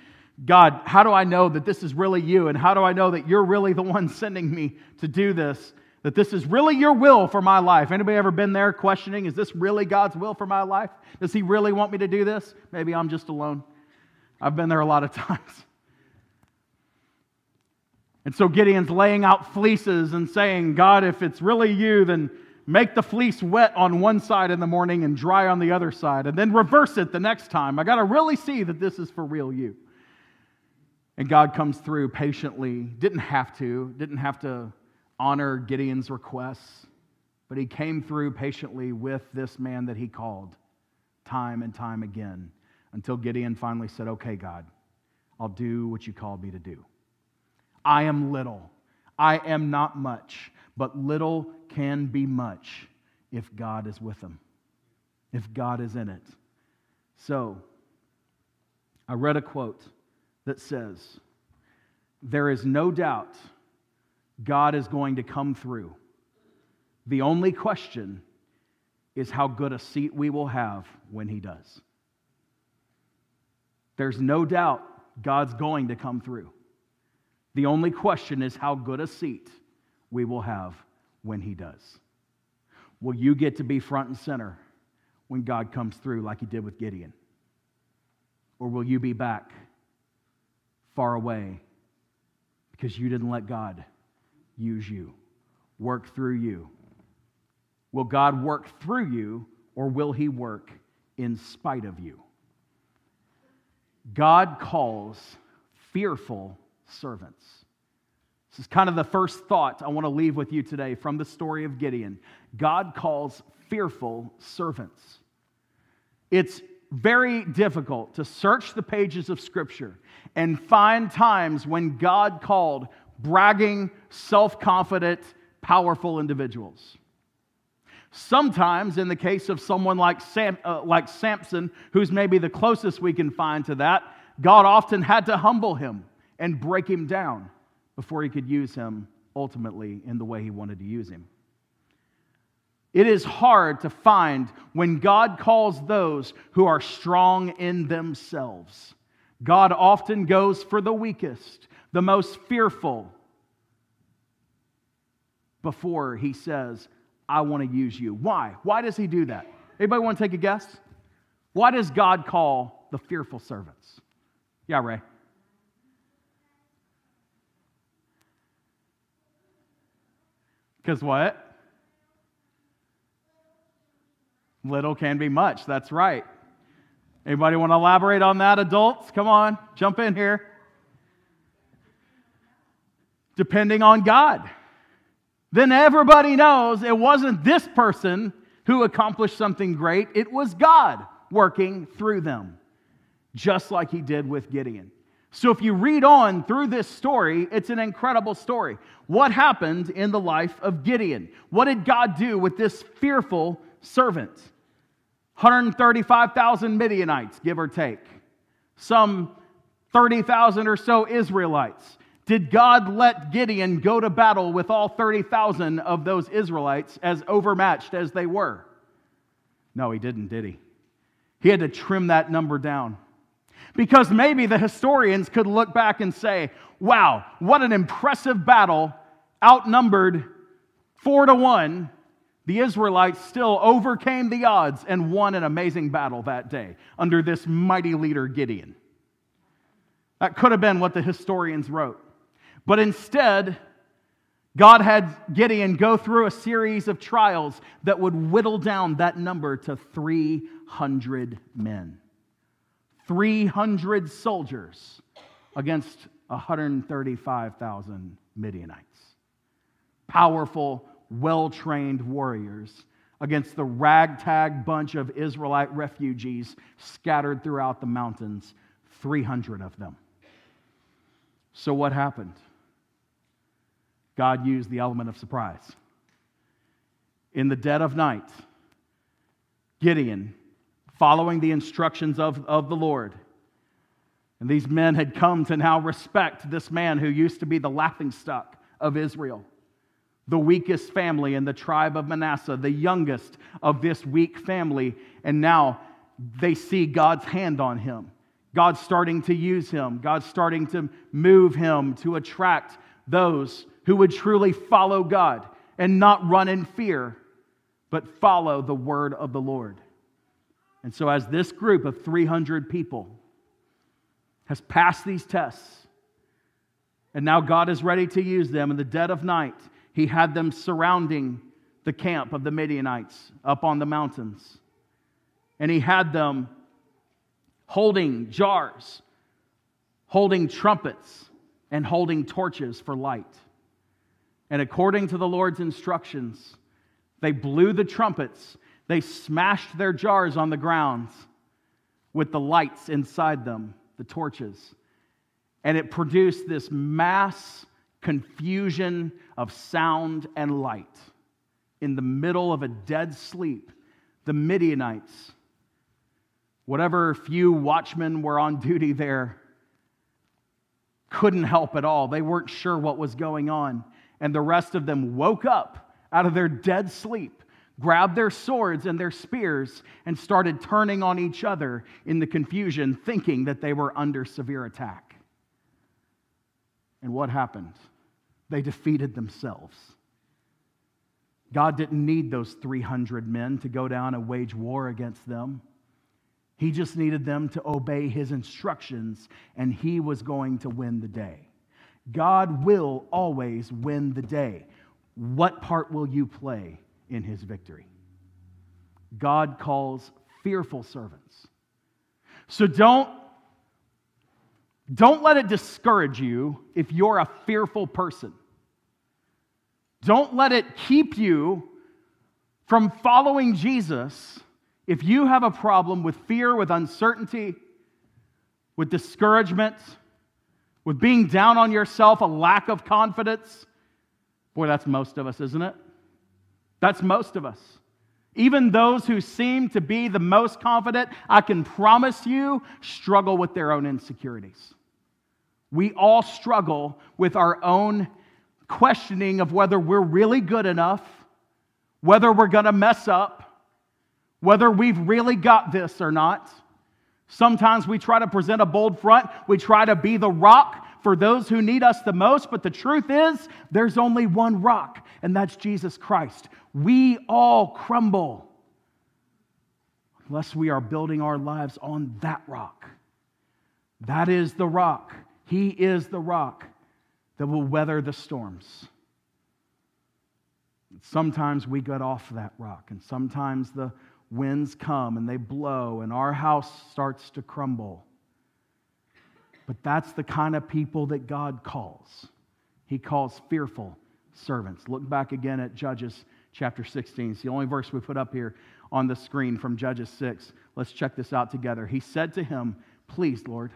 God, 0.45 0.79
how 0.85 1.05
do 1.05 1.11
I 1.11 1.25
know 1.25 1.49
that 1.49 1.65
this 1.65 1.83
is 1.83 1.95
really 1.95 2.21
you? 2.21 2.49
And 2.49 2.59
how 2.59 2.75
do 2.75 2.83
I 2.83 2.93
know 2.93 3.13
that 3.13 3.27
you're 3.27 3.47
really 3.47 3.73
the 3.73 3.83
one 3.83 4.11
sending 4.11 4.55
me 4.55 4.77
to 4.99 5.09
do 5.09 5.33
this? 5.33 5.73
That 6.07 6.15
this 6.15 6.33
is 6.33 6.47
really 6.47 6.77
your 6.77 6.93
will 6.93 7.27
for 7.27 7.43
my 7.43 7.59
life? 7.59 7.91
Anybody 7.91 8.17
ever 8.17 8.31
been 8.31 8.53
there 8.53 8.73
questioning, 8.73 9.27
is 9.27 9.35
this 9.35 9.57
really 9.57 9.85
God's 9.85 10.15
will 10.15 10.35
for 10.35 10.47
my 10.47 10.63
life? 10.63 10.91
Does 11.21 11.33
He 11.33 11.43
really 11.43 11.73
want 11.73 11.91
me 11.91 11.99
to 11.99 12.07
do 12.07 12.25
this? 12.25 12.55
Maybe 12.71 12.95
I'm 12.95 13.09
just 13.09 13.29
alone. 13.29 13.65
I've 14.41 14.55
been 14.55 14.69
there 14.69 14.79
a 14.79 14.87
lot 14.87 15.03
of 15.03 15.11
times. 15.13 15.65
And 18.25 18.33
so 18.33 18.47
Gideon's 18.47 18.89
laying 18.89 19.25
out 19.25 19.53
fleeces 19.53 20.13
and 20.13 20.31
saying, 20.31 20.77
God, 20.77 21.03
if 21.03 21.23
it's 21.23 21.43
really 21.43 21.73
you, 21.73 22.05
then 22.05 22.31
make 22.69 22.95
the 22.95 23.03
fleece 23.03 23.43
wet 23.43 23.73
on 23.75 23.99
one 23.99 24.21
side 24.21 24.53
in 24.53 24.61
the 24.61 24.67
morning 24.69 25.03
and 25.03 25.17
dry 25.17 25.49
on 25.49 25.59
the 25.59 25.73
other 25.73 25.91
side, 25.91 26.29
and 26.29 26.39
then 26.39 26.53
reverse 26.53 26.97
it 26.99 27.11
the 27.11 27.19
next 27.19 27.51
time. 27.51 27.81
I 27.81 27.83
got 27.83 27.97
to 27.97 28.05
really 28.05 28.37
see 28.37 28.63
that 28.63 28.79
this 28.79 29.01
is 29.01 29.11
for 29.11 29.25
real 29.25 29.53
you. 29.53 29.75
And 31.17 31.29
God 31.29 31.53
comes 31.53 31.79
through 31.79 32.11
patiently. 32.11 32.83
Didn't 32.85 33.19
have 33.19 33.59
to, 33.59 33.93
didn't 33.99 34.19
have 34.19 34.39
to 34.43 34.73
honor 35.19 35.57
Gideon's 35.57 36.11
requests, 36.11 36.87
but 37.49 37.59
he 37.59 37.67
came 37.67 38.03
through 38.03 38.33
patiently 38.33 38.93
with 38.93 39.23
this 39.33 39.59
man 39.59 39.87
that 39.87 39.97
he 39.97 40.09
called 40.09 40.57
time 41.25 41.63
and 41.63 41.75
time 41.75 42.03
again 42.03 42.51
until 42.93 43.17
Gideon 43.17 43.55
finally 43.55 43.89
said, 43.89 44.09
Okay, 44.09 44.37
God, 44.37 44.67
I'll 45.39 45.49
do 45.49 45.89
what 45.89 46.07
you 46.07 46.13
called 46.13 46.43
me 46.43 46.51
to 46.51 46.59
do. 46.59 46.85
I 47.85 48.05
am 48.05 48.33
little. 48.33 48.71
I 49.19 49.39
am 49.39 49.71
not 49.71 49.97
much, 49.97 50.51
but 50.77 50.99
little 50.99 51.47
can 51.69 52.07
be 52.07 52.27
much 52.27 52.89
if 53.33 53.55
God 53.55 53.87
is 53.87 54.01
with 54.01 54.21
them, 54.21 54.39
if 55.33 55.53
God 55.55 55.81
is 55.81 55.97
in 55.97 56.09
it. 56.09 56.23
So, 57.17 57.57
I 59.09 59.15
read 59.15 59.37
a 59.37 59.43
quote 59.43 59.83
that 60.45 60.61
says, 60.61 61.21
There 62.23 62.51
is 62.51 62.65
no 62.65 62.91
doubt 62.91 63.37
God 64.43 64.75
is 64.75 64.89
going 64.89 65.17
to 65.17 65.23
come 65.23 65.55
through. 65.55 65.95
The 67.07 67.23
only 67.23 67.53
question 67.53 68.23
is 69.15 69.31
how 69.31 69.49
good 69.49 69.73
a 69.73 69.79
seat 69.79 70.15
we 70.15 70.31
will 70.31 70.47
have 70.47 70.87
when 71.11 71.29
He 71.29 71.41
does. 71.41 71.81
There's 73.97 74.21
no 74.21 74.45
doubt 74.45 74.83
God's 75.23 75.55
going 75.55 75.89
to 75.89 75.97
come 75.97 76.21
through. 76.21 76.51
The 77.55 77.67
only 77.67 77.91
question 77.91 78.43
is 78.43 78.55
how 78.55 78.75
good 78.75 79.01
a 79.01 79.07
seat 79.07 79.49
we 80.11 80.27
will 80.27 80.43
have 80.43 80.75
when 81.23 81.41
He 81.41 81.55
does. 81.55 81.99
Will 83.01 83.15
you 83.15 83.35
get 83.35 83.57
to 83.57 83.65
be 83.65 83.81
front 83.81 84.09
and 84.09 84.19
center 84.19 84.59
when 85.29 85.43
God 85.43 85.73
comes 85.73 85.97
through 85.97 86.23
like 86.23 86.41
He 86.41 86.47
did 86.47 86.63
with 86.63 86.79
Gideon? 86.79 87.15
Or 88.59 88.69
will 88.69 88.85
you 88.85 89.01
be 89.01 89.15
back 89.15 89.51
far 90.95 91.15
away 91.15 91.61
because 92.71 92.99
you 92.99 93.09
didn't 93.09 93.31
let 93.31 93.47
God 93.47 93.85
use 94.57 94.89
you, 94.89 95.15
work 95.79 96.15
through 96.15 96.37
you? 96.37 96.71
Will 97.93 98.05
God 98.05 98.43
work 98.43 98.81
through 98.81 99.11
you 99.11 99.47
or 99.75 99.89
will 99.89 100.13
He 100.13 100.29
work 100.29 100.71
in 101.17 101.37
spite 101.37 101.85
of 101.85 102.01
you? 102.01 102.23
God 104.13 104.59
calls 104.61 105.19
fearful 105.93 106.59
servants. 106.87 107.45
This 108.51 108.61
is 108.61 108.67
kind 108.67 108.89
of 108.89 108.97
the 108.97 109.05
first 109.05 109.47
thought 109.47 109.83
I 109.83 109.89
want 109.89 110.05
to 110.05 110.11
leave 110.11 110.37
with 110.37 110.53
you 110.53 110.63
today 110.63 110.95
from 110.95 111.19
the 111.19 111.25
story 111.25 111.65
of 111.65 111.79
Gideon. 111.79 112.19
God 112.57 112.93
calls 112.95 113.43
fearful 113.69 114.33
servants. 114.39 115.19
It's 116.31 116.61
very 116.91 117.45
difficult 117.45 118.15
to 118.15 118.25
search 118.25 118.75
the 118.75 118.83
pages 118.83 119.29
of 119.29 119.41
Scripture 119.41 119.99
and 120.35 120.61
find 120.61 121.11
times 121.11 121.67
when 121.67 121.99
God 121.99 122.41
called 122.43 122.89
bragging, 123.19 123.91
self 124.11 124.61
confident, 124.61 125.21
powerful 125.61 126.21
individuals. 126.21 126.97
Sometimes, 128.13 128.99
in 128.99 129.09
the 129.09 129.17
case 129.17 129.49
of 129.49 129.61
someone 129.61 129.99
like, 129.99 130.21
Sam, 130.21 130.57
uh, 130.65 130.83
like 130.83 131.09
Samson, 131.09 131.71
who's 131.93 132.11
maybe 132.11 132.39
the 132.39 132.49
closest 132.49 133.03
we 133.03 133.13
can 133.13 133.31
find 133.31 133.65
to 133.67 133.75
that, 133.77 134.03
God 134.41 134.65
often 134.65 135.03
had 135.03 135.27
to 135.27 135.37
humble 135.37 135.75
him 135.75 136.05
and 136.39 136.61
break 136.61 136.89
him 136.89 137.07
down 137.07 137.51
before 137.95 138.23
he 138.23 138.29
could 138.29 138.49
use 138.49 138.75
him 138.75 139.09
ultimately 139.35 140.01
in 140.07 140.19
the 140.19 140.25
way 140.25 140.43
he 140.43 140.51
wanted 140.51 140.79
to 140.79 140.85
use 140.85 141.09
him. 141.09 141.27
It 142.95 143.07
is 143.07 143.25
hard 143.25 143.81
to 143.81 143.91
find 143.91 144.49
when 144.73 145.01
God 145.01 145.39
calls 145.39 145.85
those 145.87 146.33
who 146.53 146.65
are 146.65 146.81
strong 146.81 147.51
in 147.59 147.89
themselves. 147.89 148.95
God 149.43 149.73
often 149.73 150.25
goes 150.25 150.63
for 150.63 150.81
the 150.81 150.95
weakest, 150.95 151.69
the 151.97 152.03
most 152.03 152.39
fearful, 152.43 153.11
before 155.63 156.15
he 156.15 156.35
says, 156.35 156.89
I 157.27 157.41
want 157.41 157.63
to 157.63 157.75
use 157.75 157.99
you. 157.99 158.13
Why? 158.13 158.55
Why 158.65 158.83
does 158.83 158.99
he 158.99 159.07
do 159.07 159.25
that? 159.25 159.47
Anybody 159.81 160.03
want 160.03 160.19
to 160.19 160.25
take 160.25 160.35
a 160.35 160.37
guess? 160.37 160.77
Why 161.55 161.71
does 161.71 161.91
God 161.91 162.27
call 162.27 162.87
the 162.93 162.99
fearful 162.99 163.39
servants? 163.39 163.99
Yeah, 164.67 164.83
Ray. 164.85 165.01
Because 170.83 171.03
what? 171.03 171.57
Little 174.67 174.95
can 174.95 175.17
be 175.17 175.31
much. 175.31 175.65
That's 175.65 175.91
right. 175.91 176.27
Anybody 177.25 177.57
want 177.57 177.71
to 177.71 177.77
elaborate 177.77 178.21
on 178.21 178.37
that, 178.37 178.59
adults? 178.59 179.11
Come 179.13 179.29
on, 179.29 179.57
jump 179.77 179.99
in 179.99 180.15
here. 180.15 180.47
Depending 183.37 183.83
on 183.83 184.03
God. 184.03 184.49
Then 185.53 185.73
everybody 185.73 186.37
knows 186.37 186.83
it 186.83 186.97
wasn't 186.97 187.45
this 187.45 187.67
person 187.75 188.33
who 188.65 188.83
accomplished 188.83 189.37
something 189.37 189.75
great, 189.75 190.09
it 190.15 190.33
was 190.33 190.55
God 190.55 191.07
working 191.31 191.87
through 191.87 192.23
them, 192.23 192.59
just 193.35 193.71
like 193.71 193.91
he 193.91 194.01
did 194.01 194.29
with 194.29 194.51
Gideon. 194.51 194.91
So 195.31 195.51
if 195.51 195.61
you 195.61 195.75
read 195.75 196.03
on 196.03 196.45
through 196.45 196.69
this 196.69 196.89
story, 196.89 197.47
it's 197.53 197.71
an 197.71 197.79
incredible 197.79 198.35
story. 198.35 198.79
What 199.07 199.33
happened 199.33 199.91
in 199.91 200.11
the 200.11 200.19
life 200.19 200.59
of 200.63 200.83
Gideon? 200.83 201.29
What 201.51 201.67
did 201.67 201.85
God 201.85 202.17
do 202.17 202.39
with 202.39 202.57
this 202.57 202.83
fearful 202.83 203.61
servant? 203.83 204.33
135,000 205.39 206.79
Midianites, 206.79 207.39
give 207.41 207.59
or 207.59 207.69
take. 207.69 208.01
Some 208.77 209.37
30,000 209.93 210.67
or 210.67 210.77
so 210.77 211.07
Israelites. 211.07 211.96
Did 212.27 212.51
God 212.51 212.93
let 212.93 213.31
Gideon 213.31 213.79
go 213.79 214.01
to 214.01 214.11
battle 214.11 214.53
with 214.53 214.69
all 214.69 214.89
30,000 214.89 215.79
of 215.79 216.05
those 216.05 216.29
Israelites 216.29 216.99
as 217.03 217.23
overmatched 217.29 217.95
as 217.95 218.11
they 218.11 218.27
were? 218.27 218.67
No, 219.77 219.93
he 219.93 220.01
didn't, 220.01 220.29
did 220.29 220.45
he? 220.45 220.59
He 221.41 221.51
had 221.51 221.61
to 221.61 221.69
trim 221.69 222.09
that 222.09 222.31
number 222.31 222.59
down. 222.59 222.97
Because 223.77 224.11
maybe 224.11 224.47
the 224.47 224.59
historians 224.59 225.29
could 225.29 225.47
look 225.47 225.73
back 225.73 226.01
and 226.01 226.13
say, 226.13 226.51
wow, 226.81 227.25
what 227.39 227.63
an 227.63 227.73
impressive 227.73 228.45
battle, 228.45 228.93
outnumbered 229.43 230.25
four 230.97 231.27
to 231.27 231.35
one. 231.35 231.91
The 232.47 232.59
Israelites 232.61 233.25
still 233.25 233.59
overcame 233.63 234.31
the 234.31 234.47
odds 234.47 234.85
and 234.87 235.13
won 235.13 235.35
an 235.35 235.45
amazing 235.45 235.91
battle 235.91 236.23
that 236.23 236.49
day 236.49 236.77
under 236.99 237.23
this 237.23 237.47
mighty 237.47 237.95
leader, 237.95 238.27
Gideon. 238.27 238.75
That 240.21 240.37
could 240.37 240.53
have 240.53 240.61
been 240.61 240.81
what 240.81 240.95
the 240.95 241.03
historians 241.03 241.69
wrote. 241.69 242.03
But 242.67 242.79
instead, 242.81 243.57
God 244.57 244.81
had 244.81 245.15
Gideon 245.33 245.77
go 245.77 245.97
through 245.97 246.27
a 246.27 246.31
series 246.31 246.89
of 246.89 246.99
trials 246.99 247.61
that 247.85 248.01
would 248.01 248.15
whittle 248.15 248.59
down 248.59 248.97
that 248.97 249.17
number 249.19 249.57
to 249.59 249.77
300 249.77 251.39
men. 251.55 251.99
300 253.07 254.11
soldiers 254.11 255.01
against 255.55 256.09
135,000 256.27 258.17
Midianites. 258.35 258.83
Powerful, 260.09 260.85
well 261.11 261.51
trained 261.51 262.01
warriors 262.01 262.85
against 263.21 263.55
the 263.57 263.65
ragtag 263.65 264.65
bunch 264.65 264.95
of 264.95 265.11
Israelite 265.11 265.73
refugees 265.73 266.57
scattered 266.79 267.45
throughout 267.45 267.81
the 267.81 267.87
mountains, 267.87 268.55
300 269.01 269.63
of 269.63 269.77
them. 269.77 269.97
So, 271.53 271.73
what 271.73 271.93
happened? 271.93 272.35
God 274.17 274.47
used 274.47 274.71
the 274.71 274.79
element 274.79 275.09
of 275.09 275.17
surprise. 275.17 275.73
In 277.33 277.49
the 277.49 277.57
dead 277.57 277.83
of 277.83 277.97
night, 277.97 278.29
Gideon 279.81 280.35
following 280.99 281.41
the 281.41 281.51
instructions 281.51 282.19
of, 282.19 282.45
of 282.47 282.69
the 282.69 282.77
Lord. 282.77 283.15
And 284.41 284.49
these 284.49 284.69
men 284.69 284.95
had 284.95 285.15
come 285.15 285.45
to 285.47 285.57
now 285.57 285.79
respect 285.79 286.51
this 286.51 286.71
man 286.71 286.99
who 286.99 287.09
used 287.09 287.41
to 287.41 287.47
be 287.47 287.59
the 287.59 287.71
laughingstock 287.71 288.57
of 288.81 288.97
Israel, 288.97 289.45
the 290.29 290.39
weakest 290.39 290.93
family 290.93 291.35
in 291.35 291.45
the 291.45 291.53
tribe 291.53 291.97
of 291.97 292.09
Manasseh, 292.09 292.57
the 292.57 292.71
youngest 292.71 293.39
of 293.63 293.81
this 293.81 294.05
weak 294.05 294.39
family. 294.39 294.95
And 295.25 295.41
now 295.41 295.81
they 296.41 296.55
see 296.55 296.87
God's 296.87 297.25
hand 297.25 297.61
on 297.61 297.79
him. 297.79 298.11
God's 298.55 298.81
starting 298.81 299.23
to 299.23 299.35
use 299.35 299.71
him. 299.71 300.01
God's 300.03 300.27
starting 300.27 300.67
to 300.69 300.89
move 301.13 301.55
him 301.55 301.95
to 301.97 302.17
attract 302.17 302.79
those 303.07 303.67
who 303.87 303.97
would 303.97 304.11
truly 304.11 304.53
follow 304.53 305.03
God 305.03 305.47
and 305.79 305.99
not 305.99 306.29
run 306.29 306.49
in 306.49 306.65
fear, 306.65 307.17
but 307.91 308.21
follow 308.21 308.61
the 308.61 308.75
word 308.75 309.15
of 309.15 309.33
the 309.33 309.41
Lord. 309.41 309.81
And 310.83 310.95
so, 310.95 311.09
as 311.09 311.27
this 311.29 311.53
group 311.53 311.85
of 311.85 312.05
300 312.05 312.69
people 312.69 313.09
has 314.45 314.61
passed 314.61 315.05
these 315.05 315.25
tests, 315.25 315.87
and 317.15 317.25
now 317.25 317.41
God 317.41 317.69
is 317.69 317.83
ready 317.83 318.07
to 318.09 318.23
use 318.23 318.51
them 318.51 318.71
in 318.71 318.77
the 318.77 318.85
dead 318.85 319.11
of 319.11 319.25
night, 319.25 319.55
He 319.93 320.07
had 320.07 320.35
them 320.35 320.53
surrounding 320.53 321.41
the 321.85 321.93
camp 321.93 322.33
of 322.33 322.43
the 322.45 322.51
Midianites 322.51 323.33
up 323.45 323.65
on 323.65 323.79
the 323.79 323.87
mountains. 323.87 324.59
And 325.59 325.71
He 325.71 325.81
had 325.81 326.13
them 326.13 326.49
holding 327.67 328.31
jars, 328.31 329.03
holding 330.07 330.49
trumpets, 330.49 331.31
and 331.71 331.87
holding 331.87 332.25
torches 332.25 332.81
for 332.81 332.95
light. 332.95 333.25
And 334.51 334.63
according 334.63 335.09
to 335.09 335.19
the 335.19 335.27
Lord's 335.27 335.61
instructions, 335.61 336.57
they 337.21 337.33
blew 337.33 337.73
the 337.73 337.85
trumpets, 337.85 338.57
they 338.89 339.01
smashed 339.01 339.77
their 339.77 339.93
jars 339.93 340.37
on 340.37 340.51
the 340.51 340.57
ground 340.57 341.09
with 342.13 342.31
the 342.31 342.41
lights 342.41 342.89
inside 342.89 343.45
them, 343.45 343.75
the 343.97 344.05
torches. 344.05 344.75
And 345.65 345.77
it 345.77 345.91
produced 345.91 346.49
this 346.49 346.71
mass 346.71 347.67
confusion 348.01 349.13
of 349.37 349.53
sound 349.53 350.29
and 350.37 350.63
light. 350.63 350.87
In 351.81 351.97
the 351.97 352.03
middle 352.03 352.53
of 352.53 352.63
a 352.63 352.69
dead 352.69 353.15
sleep, 353.15 353.73
the 354.25 354.33
Midianites, 354.33 355.33
whatever 356.65 357.15
few 357.15 357.53
watchmen 357.53 358.23
were 358.23 358.39
on 358.39 358.61
duty 358.61 358.93
there, 358.93 359.37
couldn't 361.11 361.45
help 361.45 361.75
at 361.77 361.85
all. 361.85 362.09
They 362.09 362.23
weren't 362.23 362.51
sure 362.51 362.79
what 362.79 362.99
was 362.99 363.15
going 363.15 363.51
on 363.51 363.85
and 364.21 364.35
the 364.35 364.41
rest 364.41 364.75
of 364.75 364.87
them 364.87 365.17
woke 365.17 365.45
up 365.45 365.95
out 366.13 366.27
of 366.27 366.35
their 366.35 366.49
dead 366.49 366.91
sleep, 366.91 367.43
grabbed 367.81 368.17
their 368.17 368.31
swords 368.31 368.87
and 368.87 368.99
their 368.99 369.11
spears, 369.11 369.83
and 370.07 370.19
started 370.19 370.61
turning 370.61 371.03
on 371.03 371.19
each 371.19 371.45
other 371.45 371.85
in 372.05 372.19
the 372.19 372.27
confusion, 372.27 372.95
thinking 372.95 373.45
that 373.45 373.61
they 373.61 373.73
were 373.73 373.97
under 373.97 374.25
severe 374.25 374.65
attack. 374.65 375.17
And 377.03 377.13
what 377.13 377.31
happened? 377.31 377.75
They 378.49 378.63
defeated 378.63 379.15
themselves. 379.15 379.77
God 381.53 381.77
didn't 381.77 382.05
need 382.05 382.31
those 382.31 382.55
300 382.55 383.29
men 383.29 383.59
to 383.59 383.69
go 383.69 383.89
down 383.89 384.15
and 384.15 384.29
wage 384.29 384.55
war 384.55 384.89
against 384.89 385.27
them. 385.29 385.63
He 386.57 386.73
just 386.73 386.97
needed 386.97 387.25
them 387.25 387.49
to 387.51 387.63
obey 387.67 388.09
his 388.09 388.33
instructions, 388.33 389.29
and 389.57 389.73
he 389.73 390.01
was 390.01 390.23
going 390.23 390.59
to 390.61 390.71
win 390.71 391.01
the 391.01 391.09
day. 391.09 391.46
God 392.13 392.65
will 392.65 393.05
always 393.11 393.73
win 393.73 394.13
the 394.13 394.23
day. 394.23 394.67
What 395.15 395.63
part 395.63 395.91
will 395.91 396.07
you 396.07 396.27
play 396.27 396.79
in 397.11 397.23
his 397.23 397.43
victory? 397.43 397.87
God 399.19 399.59
calls 399.59 400.11
fearful 400.43 400.83
servants. 400.83 401.47
So 402.49 402.67
don't, 402.67 403.09
don't 404.93 405.23
let 405.23 405.37
it 405.37 405.49
discourage 405.49 406.21
you 406.21 406.61
if 406.75 406.93
you're 406.93 407.19
a 407.19 407.29
fearful 407.47 407.87
person. 407.87 408.33
Don't 410.05 410.37
let 410.37 410.53
it 410.53 410.65
keep 410.87 411.19
you 411.19 411.69
from 412.67 412.91
following 412.91 413.57
Jesus 413.57 414.39
if 414.87 415.03
you 415.03 415.27
have 415.27 415.43
a 415.43 415.51
problem 415.51 416.05
with 416.05 416.15
fear, 416.29 416.55
with 416.55 416.71
uncertainty, 416.71 417.55
with 418.77 418.91
discouragement 418.91 419.75
with 420.87 421.01
being 421.01 421.27
down 421.27 421.59
on 421.59 421.73
yourself, 421.73 422.21
a 422.21 422.25
lack 422.25 422.69
of 422.69 422.85
confidence. 422.85 423.67
Boy, 424.55 424.69
that's 424.69 424.87
most 424.87 425.19
of 425.19 425.27
us, 425.27 425.41
isn't 425.41 425.61
it? 425.61 425.75
That's 426.81 427.03
most 427.03 427.35
of 427.35 427.45
us. 427.45 427.59
Even 428.37 428.71
those 428.71 429.05
who 429.05 429.21
seem 429.21 429.69
to 429.71 429.81
be 429.81 430.07
the 430.07 430.21
most 430.21 430.61
confident, 430.61 431.09
I 431.29 431.41
can 431.41 431.65
promise 431.65 432.25
you, 432.25 432.63
struggle 432.83 433.37
with 433.37 433.53
their 433.53 433.73
own 433.73 433.85
insecurities. 433.85 434.75
We 435.73 435.93
all 435.95 436.23
struggle 436.23 437.01
with 437.19 437.35
our 437.35 437.63
own 437.65 438.07
questioning 438.69 439.41
of 439.41 439.53
whether 439.53 439.81
we're 439.81 440.01
really 440.01 440.41
good 440.41 440.67
enough, 440.67 441.03
whether 442.01 442.33
we're 442.33 442.47
going 442.47 442.67
to 442.67 442.73
mess 442.73 443.09
up, 443.09 443.61
whether 444.39 444.71
we've 444.71 444.99
really 444.99 445.35
got 445.35 445.73
this 445.73 446.01
or 446.01 446.13
not. 446.13 446.49
Sometimes 447.29 447.89
we 447.89 447.99
try 447.99 448.19
to 448.19 448.27
present 448.27 448.63
a 448.63 448.67
bold 448.67 449.01
front, 449.01 449.29
we 449.49 449.59
try 449.59 449.85
to 449.85 449.97
be 449.97 450.17
the 450.17 450.31
rock 450.31 450.87
for 451.03 451.17
those 451.17 451.49
who 451.49 451.63
need 451.63 451.83
us 451.83 452.03
the 452.03 452.13
most, 452.13 452.51
but 452.51 452.63
the 452.63 452.71
truth 452.71 453.11
is, 453.11 453.49
there's 453.71 453.99
only 453.99 454.27
one 454.27 454.63
rock, 454.63 455.07
and 455.23 455.37
that's 455.37 455.57
Jesus 455.57 455.97
Christ. 455.97 456.49
We 456.75 457.19
all 457.29 457.69
crumble 457.69 458.49
unless 460.29 460.57
we 460.57 460.71
are 460.71 460.81
building 460.81 461.23
our 461.23 461.39
lives 461.39 461.79
on 461.81 462.17
that 462.21 462.43
rock. 462.47 462.89
That 464.03 464.29
is 464.29 464.55
the 464.55 464.67
rock. 464.67 465.15
He 465.45 465.69
is 465.69 466.09
the 466.09 466.21
rock 466.21 466.67
that 467.39 467.47
will 467.47 467.63
weather 467.63 468.03
the 468.03 468.13
storms. 468.13 468.87
Sometimes 471.03 471.69
we 471.69 471.81
get 471.81 472.03
off 472.03 472.29
that 472.31 472.53
rock, 472.59 472.87
and 472.91 473.03
sometimes 473.03 473.71
the 473.71 473.93
winds 474.31 474.75
come 474.75 475.17
and 475.17 475.29
they 475.29 475.37
blow 475.37 476.01
and 476.01 476.13
our 476.13 476.33
house 476.33 476.71
starts 476.91 477.31
to 477.31 477.43
crumble. 477.43 478.05
But 479.67 479.77
that's 479.83 480.13
the 480.13 480.23
kind 480.23 480.55
of 480.55 480.69
people 480.69 481.07
that 481.07 481.27
God 481.27 481.63
calls. 481.65 482.27
He 482.87 482.99
calls 482.99 483.41
fearful 483.51 483.97
servants. 484.33 484.89
Look 484.89 485.09
back 485.09 485.33
again 485.33 485.61
at 485.61 485.75
Judges 485.75 486.25
chapter 486.53 486.85
16. 486.85 487.33
It's 487.33 487.43
the 487.43 487.49
only 487.49 487.67
verse 487.67 487.93
we 487.93 488.01
put 488.01 488.17
up 488.17 488.33
here 488.33 488.55
on 488.93 489.07
the 489.07 489.17
screen 489.17 489.59
from 489.59 489.77
Judges 489.77 490.09
6. 490.11 490.53
Let's 490.77 490.93
check 490.93 491.17
this 491.17 491.33
out 491.33 491.51
together. 491.51 491.87
He 491.87 492.01
said 492.01 492.33
to 492.35 492.45
him, 492.45 492.77
Please, 493.09 493.47
Lord, 493.47 493.73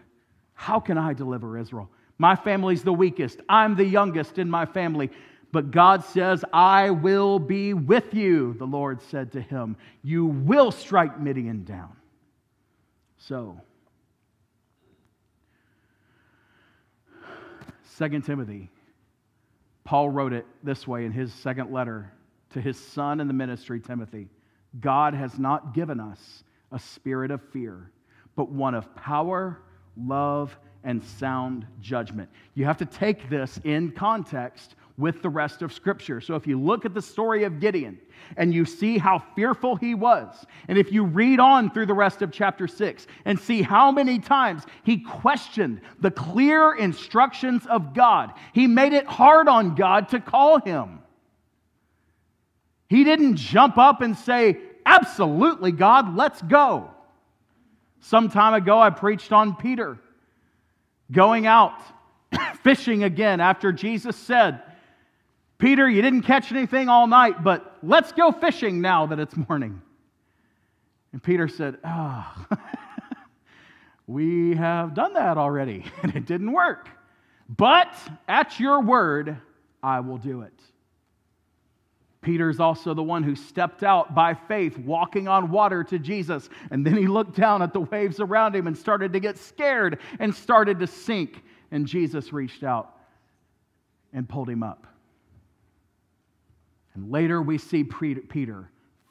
how 0.53 0.79
can 0.79 0.97
I 0.97 1.13
deliver 1.13 1.57
Israel? 1.57 1.89
My 2.17 2.35
family's 2.35 2.83
the 2.83 2.93
weakest. 2.93 3.39
I'm 3.49 3.75
the 3.75 3.85
youngest 3.85 4.37
in 4.37 4.49
my 4.49 4.65
family. 4.65 5.09
But 5.51 5.71
God 5.71 6.03
says, 6.05 6.45
I 6.53 6.91
will 6.91 7.39
be 7.39 7.73
with 7.73 8.13
you, 8.13 8.53
the 8.53 8.65
Lord 8.65 9.01
said 9.01 9.33
to 9.33 9.41
him. 9.41 9.75
You 10.01 10.25
will 10.25 10.71
strike 10.71 11.19
Midian 11.19 11.65
down. 11.65 11.95
So, 13.17 13.59
2 17.97 18.21
Timothy, 18.21 18.69
Paul 19.83 20.09
wrote 20.09 20.33
it 20.33 20.45
this 20.63 20.87
way 20.87 21.05
in 21.05 21.11
his 21.11 21.33
second 21.33 21.71
letter 21.71 22.11
to 22.51 22.61
his 22.61 22.79
son 22.79 23.19
in 23.19 23.27
the 23.27 23.33
ministry, 23.33 23.79
Timothy 23.79 24.27
God 24.79 25.13
has 25.13 25.37
not 25.37 25.73
given 25.73 25.99
us 25.99 26.43
a 26.71 26.79
spirit 26.79 27.29
of 27.29 27.41
fear, 27.51 27.91
but 28.35 28.49
one 28.49 28.73
of 28.73 28.95
power, 28.95 29.59
love, 29.97 30.57
and 30.83 31.03
sound 31.03 31.65
judgment. 31.81 32.29
You 32.55 32.65
have 32.65 32.77
to 32.77 32.85
take 32.85 33.29
this 33.29 33.59
in 33.63 33.91
context 33.91 34.75
with 35.01 35.21
the 35.21 35.29
rest 35.29 35.61
of 35.61 35.73
Scripture. 35.73 36.21
So 36.21 36.35
if 36.35 36.45
you 36.47 36.59
look 36.59 36.85
at 36.85 36.93
the 36.93 37.01
story 37.01 37.43
of 37.43 37.59
Gideon 37.59 37.99
and 38.37 38.53
you 38.53 38.63
see 38.63 38.97
how 38.97 39.19
fearful 39.35 39.75
he 39.75 39.95
was, 39.95 40.45
and 40.67 40.77
if 40.77 40.91
you 40.91 41.03
read 41.03 41.39
on 41.39 41.71
through 41.71 41.87
the 41.87 41.93
rest 41.93 42.21
of 42.21 42.31
chapter 42.31 42.67
6 42.67 43.07
and 43.25 43.39
see 43.39 43.63
how 43.63 43.91
many 43.91 44.19
times 44.19 44.63
he 44.83 44.99
questioned 44.99 45.81
the 45.99 46.11
clear 46.11 46.73
instructions 46.73 47.65
of 47.65 47.93
God, 47.93 48.31
he 48.53 48.67
made 48.67 48.93
it 48.93 49.07
hard 49.07 49.47
on 49.47 49.75
God 49.75 50.09
to 50.09 50.19
call 50.19 50.61
him. 50.61 50.99
He 52.87 53.03
didn't 53.03 53.37
jump 53.37 53.77
up 53.77 54.01
and 54.01 54.15
say, 54.15 54.59
Absolutely, 54.85 55.71
God, 55.71 56.15
let's 56.15 56.41
go. 56.41 56.89
Some 58.01 58.29
time 58.29 58.53
ago, 58.53 58.79
I 58.79 58.89
preached 58.89 59.31
on 59.31 59.55
Peter 59.55 59.99
going 61.11 61.45
out 61.45 61.79
fishing 62.63 63.03
again 63.03 63.39
after 63.39 63.71
Jesus 63.71 64.15
said, 64.15 64.61
Peter, 65.61 65.87
you 65.87 66.01
didn't 66.01 66.23
catch 66.23 66.51
anything 66.51 66.89
all 66.89 67.05
night, 67.05 67.43
but 67.43 67.77
let's 67.83 68.11
go 68.13 68.31
fishing 68.31 68.81
now 68.81 69.05
that 69.05 69.19
it's 69.19 69.37
morning. 69.47 69.79
And 71.13 71.21
Peter 71.21 71.47
said, 71.47 71.77
oh, 71.83 72.47
we 74.07 74.55
have 74.55 74.95
done 74.95 75.13
that 75.13 75.37
already, 75.37 75.85
and 76.01 76.15
it 76.15 76.25
didn't 76.25 76.51
work. 76.51 76.89
But 77.47 77.93
at 78.27 78.59
your 78.59 78.81
word, 78.81 79.37
I 79.83 79.99
will 79.99 80.17
do 80.17 80.41
it. 80.41 80.59
Peter's 82.21 82.59
also 82.59 82.95
the 82.95 83.03
one 83.03 83.21
who 83.21 83.35
stepped 83.35 83.83
out 83.83 84.15
by 84.15 84.33
faith, 84.33 84.79
walking 84.79 85.27
on 85.27 85.51
water 85.51 85.83
to 85.83 85.99
Jesus. 85.99 86.49
And 86.71 86.83
then 86.83 86.97
he 86.97 87.05
looked 87.05 87.35
down 87.35 87.61
at 87.61 87.71
the 87.71 87.81
waves 87.81 88.19
around 88.19 88.55
him 88.55 88.65
and 88.65 88.75
started 88.75 89.13
to 89.13 89.19
get 89.19 89.37
scared 89.37 89.99
and 90.19 90.33
started 90.33 90.79
to 90.79 90.87
sink. 90.87 91.43
And 91.69 91.85
Jesus 91.85 92.33
reached 92.33 92.63
out 92.63 92.97
and 94.11 94.27
pulled 94.27 94.49
him 94.49 94.63
up. 94.63 94.87
And 96.93 97.11
later 97.11 97.41
we 97.41 97.57
see 97.57 97.83
Peter 97.83 98.69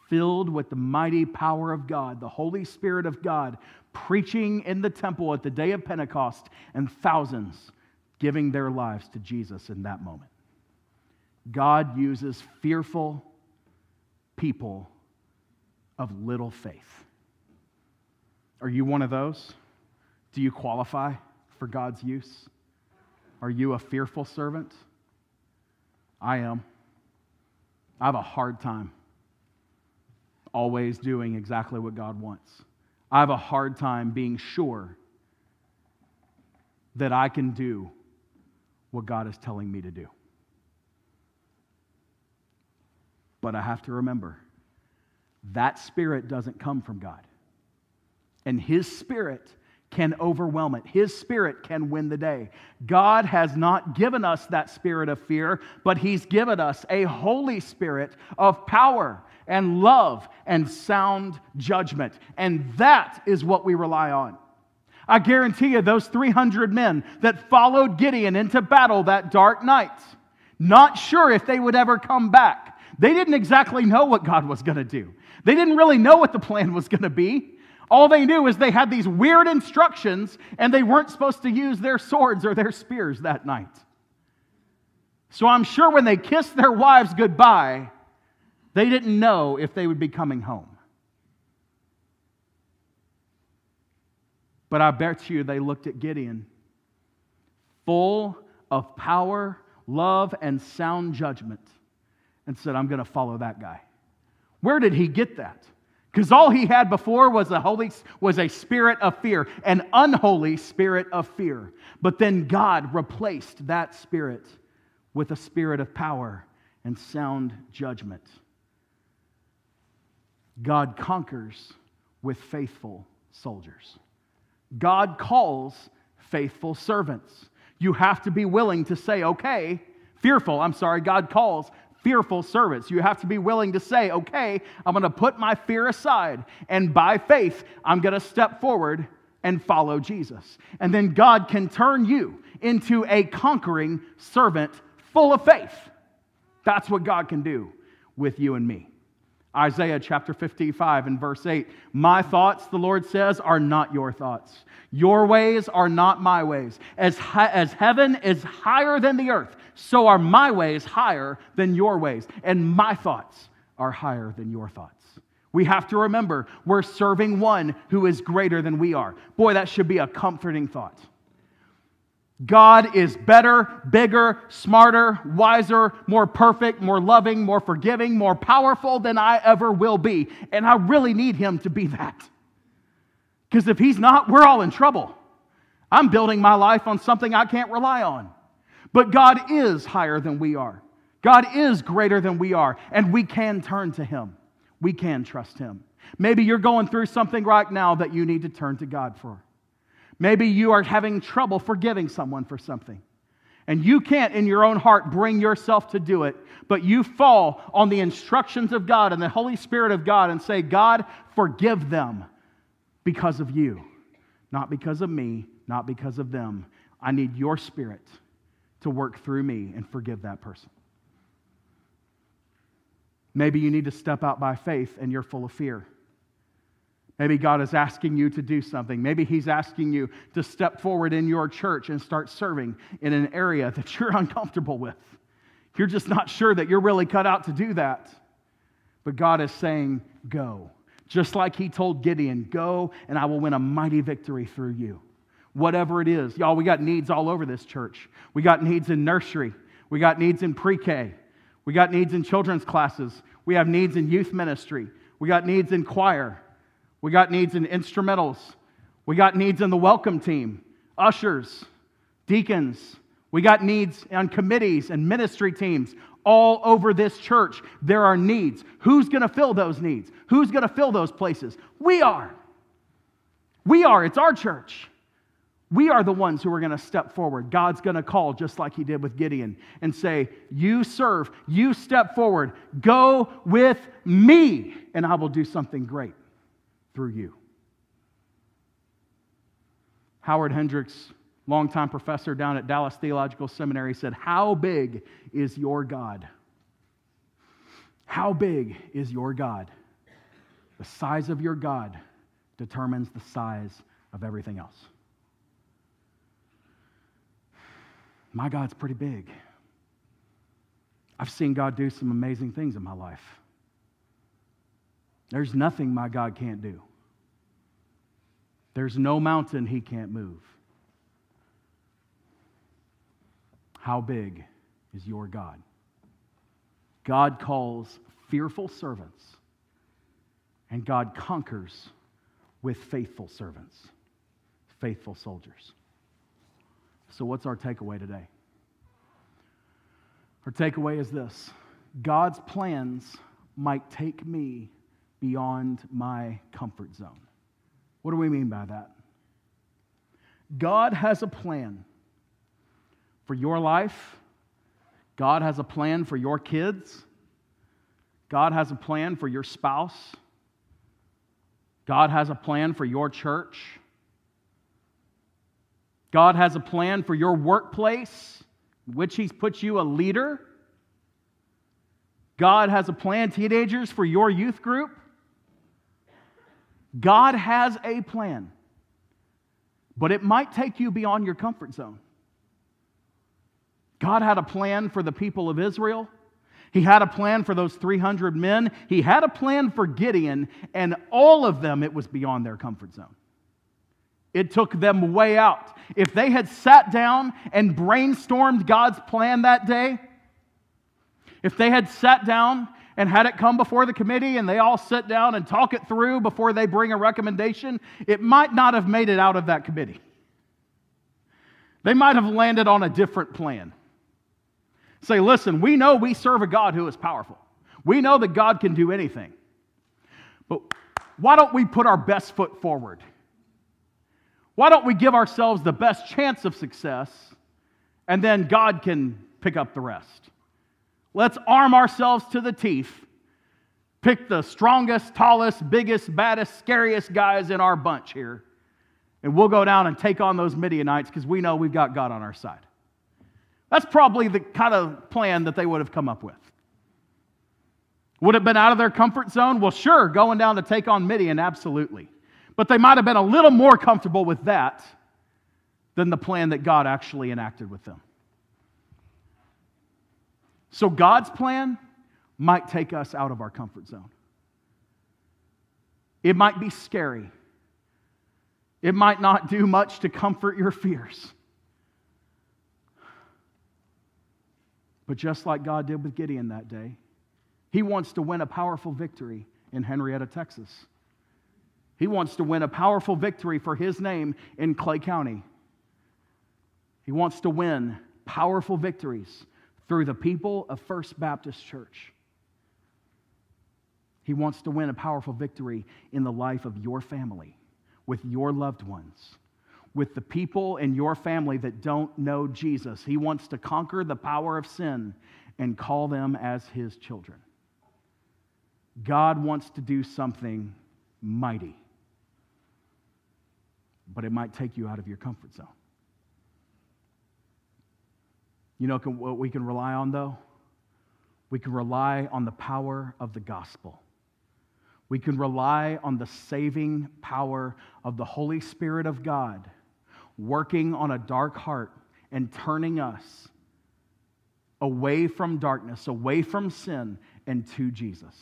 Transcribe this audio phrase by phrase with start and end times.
[0.09, 3.57] filled with the mighty power of God, the Holy Spirit of God,
[3.93, 7.73] preaching in the temple at the day of Pentecost, and thousands
[8.19, 10.31] giving their lives to Jesus in that moment.
[11.51, 13.25] God uses fearful
[14.37, 14.89] people
[15.99, 17.05] of little faith.
[18.61, 19.53] Are you one of those?
[20.33, 21.15] Do you qualify
[21.59, 22.47] for God's use?
[23.43, 24.73] Are you a fearful servant?
[26.21, 26.63] I am.
[28.01, 28.93] I have a hard time
[30.53, 32.63] always doing exactly what God wants.
[33.13, 34.97] I have a hard time being sure
[36.97, 37.91] that I can do
[38.91, 40.09] what God is telling me to do.
[43.41, 44.39] But I have to remember
[45.53, 47.21] that spirit doesn't come from God.
[48.45, 49.53] And His spirit
[49.91, 50.85] can overwhelm it.
[50.87, 52.51] His spirit can win the day.
[52.87, 57.61] God has not given us that spirit of fear, but He's given us a Holy
[57.61, 62.15] Spirit of power and love and sound judgment.
[62.37, 64.39] And that is what we rely on.
[65.09, 69.91] I guarantee you, those 300 men that followed Gideon into battle that dark night,
[70.61, 72.79] not sure if they would ever come back.
[73.01, 75.13] They didn't exactly know what God was going to do.
[75.45, 77.55] They didn't really know what the plan was going to be.
[77.91, 81.81] All they knew is they had these weird instructions and they weren't supposed to use
[81.81, 83.75] their swords or their spears that night.
[85.31, 87.91] So I'm sure when they kissed their wives goodbye,
[88.75, 90.67] they didn't know if they would be coming home.
[94.69, 96.47] But I bet you they looked at Gideon
[97.87, 98.39] full
[98.71, 101.67] of power, love, and sound judgment
[102.47, 103.81] and said, I'm going to follow that guy.
[104.61, 105.65] Where did he get that?
[106.13, 110.57] Because all he had before was a holy was a spirit of fear, an unholy
[110.57, 111.73] spirit of fear.
[112.03, 114.45] But then God replaced that spirit
[115.15, 116.45] with a spirit of power
[116.85, 118.27] and sound judgment.
[120.63, 121.73] God conquers
[122.23, 123.99] with faithful soldiers.
[124.79, 127.47] God calls faithful servants.
[127.79, 129.81] You have to be willing to say, okay,
[130.17, 131.71] fearful, I'm sorry, God calls
[132.03, 132.91] fearful servants.
[132.91, 136.45] You have to be willing to say, okay, I'm going to put my fear aside,
[136.69, 139.07] and by faith, I'm going to step forward
[139.43, 140.59] and follow Jesus.
[140.81, 144.73] And then God can turn you into a conquering servant
[145.13, 145.73] full of faith.
[146.65, 147.73] That's what God can do
[148.17, 148.90] with you and me.
[149.57, 154.65] Isaiah chapter 55 and verse 8 My thoughts, the Lord says, are not your thoughts.
[154.93, 156.79] Your ways are not my ways.
[156.97, 161.99] As, as heaven is higher than the earth, so are my ways higher than your
[161.99, 164.95] ways, and my thoughts are higher than your thoughts.
[165.53, 169.17] We have to remember we're serving one who is greater than we are.
[169.37, 170.99] Boy, that should be a comforting thought.
[172.45, 179.19] God is better, bigger, smarter, wiser, more perfect, more loving, more forgiving, more powerful than
[179.19, 180.29] I ever will be.
[180.51, 182.17] And I really need Him to be that.
[183.51, 185.15] Because if He's not, we're all in trouble.
[185.93, 188.31] I'm building my life on something I can't rely on.
[188.93, 190.83] But God is higher than we are,
[191.23, 194.37] God is greater than we are, and we can turn to Him.
[194.81, 195.85] We can trust Him.
[196.19, 199.43] Maybe you're going through something right now that you need to turn to God for.
[200.21, 203.01] Maybe you are having trouble forgiving someone for something.
[203.67, 206.37] And you can't, in your own heart, bring yourself to do it,
[206.69, 210.41] but you fall on the instructions of God and the Holy Spirit of God and
[210.41, 211.05] say, God,
[211.35, 212.25] forgive them
[213.03, 213.83] because of you,
[214.53, 216.67] not because of me, not because of them.
[217.01, 218.07] I need your spirit
[218.83, 220.69] to work through me and forgive that person.
[223.35, 225.87] Maybe you need to step out by faith and you're full of fear.
[227.21, 229.03] Maybe God is asking you to do something.
[229.03, 233.35] Maybe He's asking you to step forward in your church and start serving in an
[233.35, 234.97] area that you're uncomfortable with.
[235.77, 238.09] You're just not sure that you're really cut out to do that.
[239.05, 240.71] But God is saying, Go.
[241.09, 244.99] Just like He told Gideon, Go and I will win a mighty victory through you.
[245.53, 246.39] Whatever it is.
[246.39, 248.09] Y'all, we got needs all over this church.
[248.33, 249.53] We got needs in nursery,
[249.91, 251.13] we got needs in pre K,
[251.67, 253.13] we got needs in children's classes,
[253.45, 256.41] we have needs in youth ministry, we got needs in choir.
[257.03, 258.37] We got needs in instrumentals.
[259.07, 260.63] We got needs in the welcome team,
[260.99, 261.65] ushers,
[262.27, 262.97] deacons.
[263.33, 267.63] We got needs on committees and ministry teams all over this church.
[267.81, 268.65] There are needs.
[268.81, 270.11] Who's going to fill those needs?
[270.29, 271.57] Who's going to fill those places?
[271.79, 272.35] We are.
[273.65, 274.05] We are.
[274.05, 274.89] It's our church.
[275.73, 277.51] We are the ones who are going to step forward.
[277.51, 281.73] God's going to call just like he did with Gideon and say, You serve, you
[281.73, 286.15] step forward, go with me, and I will do something great
[286.95, 287.35] through you.
[290.21, 291.13] Howard Hendricks,
[291.47, 296.29] longtime professor down at Dallas Theological Seminary, said, How big is your God?
[298.05, 299.71] How big is your God?
[300.79, 301.99] The size of your God
[302.57, 304.77] determines the size of everything else.
[308.33, 309.31] My God's pretty big.
[311.19, 313.40] I've seen God do some amazing things in my life.
[315.31, 316.83] There's nothing my God can't do.
[318.75, 320.43] There's no mountain he can't move.
[323.79, 324.45] How big
[324.95, 325.63] is your God?
[327.05, 329.25] God calls fearful servants,
[330.71, 331.89] and God conquers
[332.63, 333.89] with faithful servants,
[334.81, 335.73] faithful soldiers.
[337.11, 338.29] So, what's our takeaway today?
[340.47, 341.51] Our takeaway is this
[342.03, 343.17] God's plans
[343.57, 344.71] might take me
[345.21, 347.21] beyond my comfort zone.
[348.03, 348.91] What do we mean by that?
[350.57, 351.85] God has a plan
[353.27, 354.17] for your life.
[355.17, 357.05] God has a plan for your kids.
[358.29, 359.97] God has a plan for your spouse.
[361.87, 363.61] God has a plan for your church.
[366.11, 368.43] God has a plan for your workplace,
[368.89, 370.41] in which He's put you a leader.
[372.37, 374.91] God has a plan, teenagers, for your youth group.
[376.99, 378.51] God has a plan,
[379.97, 381.99] but it might take you beyond your comfort zone.
[384.01, 386.09] God had a plan for the people of Israel.
[386.73, 388.71] He had a plan for those 300 men.
[388.89, 392.95] He had a plan for Gideon, and all of them, it was beyond their comfort
[392.95, 393.15] zone.
[394.33, 395.77] It took them way out.
[395.97, 399.99] If they had sat down and brainstormed God's plan that day,
[401.43, 402.69] if they had sat down
[403.01, 405.89] and had it come before the committee and they all sit down and talk it
[405.89, 409.65] through before they bring a recommendation, it might not have made it out of that
[409.65, 409.99] committee.
[411.83, 413.73] They might have landed on a different plan.
[415.01, 417.39] Say, listen, we know we serve a God who is powerful.
[417.87, 419.33] We know that God can do anything.
[420.47, 420.61] But
[421.17, 423.01] why don't we put our best foot forward?
[424.57, 427.11] Why don't we give ourselves the best chance of success
[428.09, 430.30] and then God can pick up the rest?
[431.13, 432.93] Let's arm ourselves to the teeth,
[434.01, 438.45] pick the strongest, tallest, biggest, baddest, scariest guys in our bunch here,
[439.23, 442.13] and we'll go down and take on those Midianites because we know we've got God
[442.13, 442.61] on our side.
[443.71, 446.35] That's probably the kind of plan that they would have come up with.
[448.21, 449.61] Would have been out of their comfort zone?
[449.61, 452.09] Well, sure, going down to take on Midian, absolutely.
[452.57, 454.85] But they might have been a little more comfortable with that
[455.95, 458.01] than the plan that God actually enacted with them.
[460.71, 461.79] So God's plan
[462.39, 464.11] might take us out of our comfort zone.
[466.23, 467.31] It might be scary.
[468.83, 471.33] It might not do much to comfort your fears.
[475.07, 476.97] But just like God did with Gideon that day,
[477.73, 480.87] he wants to win a powerful victory in Henrietta, Texas.
[481.97, 485.43] He wants to win a powerful victory for his name in Clay County.
[487.05, 489.45] He wants to win powerful victories
[489.91, 492.13] through the people of First Baptist Church.
[494.23, 497.57] He wants to win a powerful victory in the life of your family,
[498.07, 499.35] with your loved ones,
[499.93, 503.03] with the people in your family that don't know Jesus.
[503.05, 505.13] He wants to conquer the power of sin
[505.59, 507.39] and call them as his children.
[509.03, 510.73] God wants to do something
[511.21, 511.75] mighty,
[514.15, 515.67] but it might take you out of your comfort zone.
[518.81, 520.37] You know what we can rely on, though?
[521.51, 524.01] We can rely on the power of the gospel.
[525.11, 529.69] We can rely on the saving power of the Holy Spirit of God
[530.39, 531.93] working on a dark heart
[532.33, 533.49] and turning us
[534.81, 538.35] away from darkness, away from sin, and to Jesus.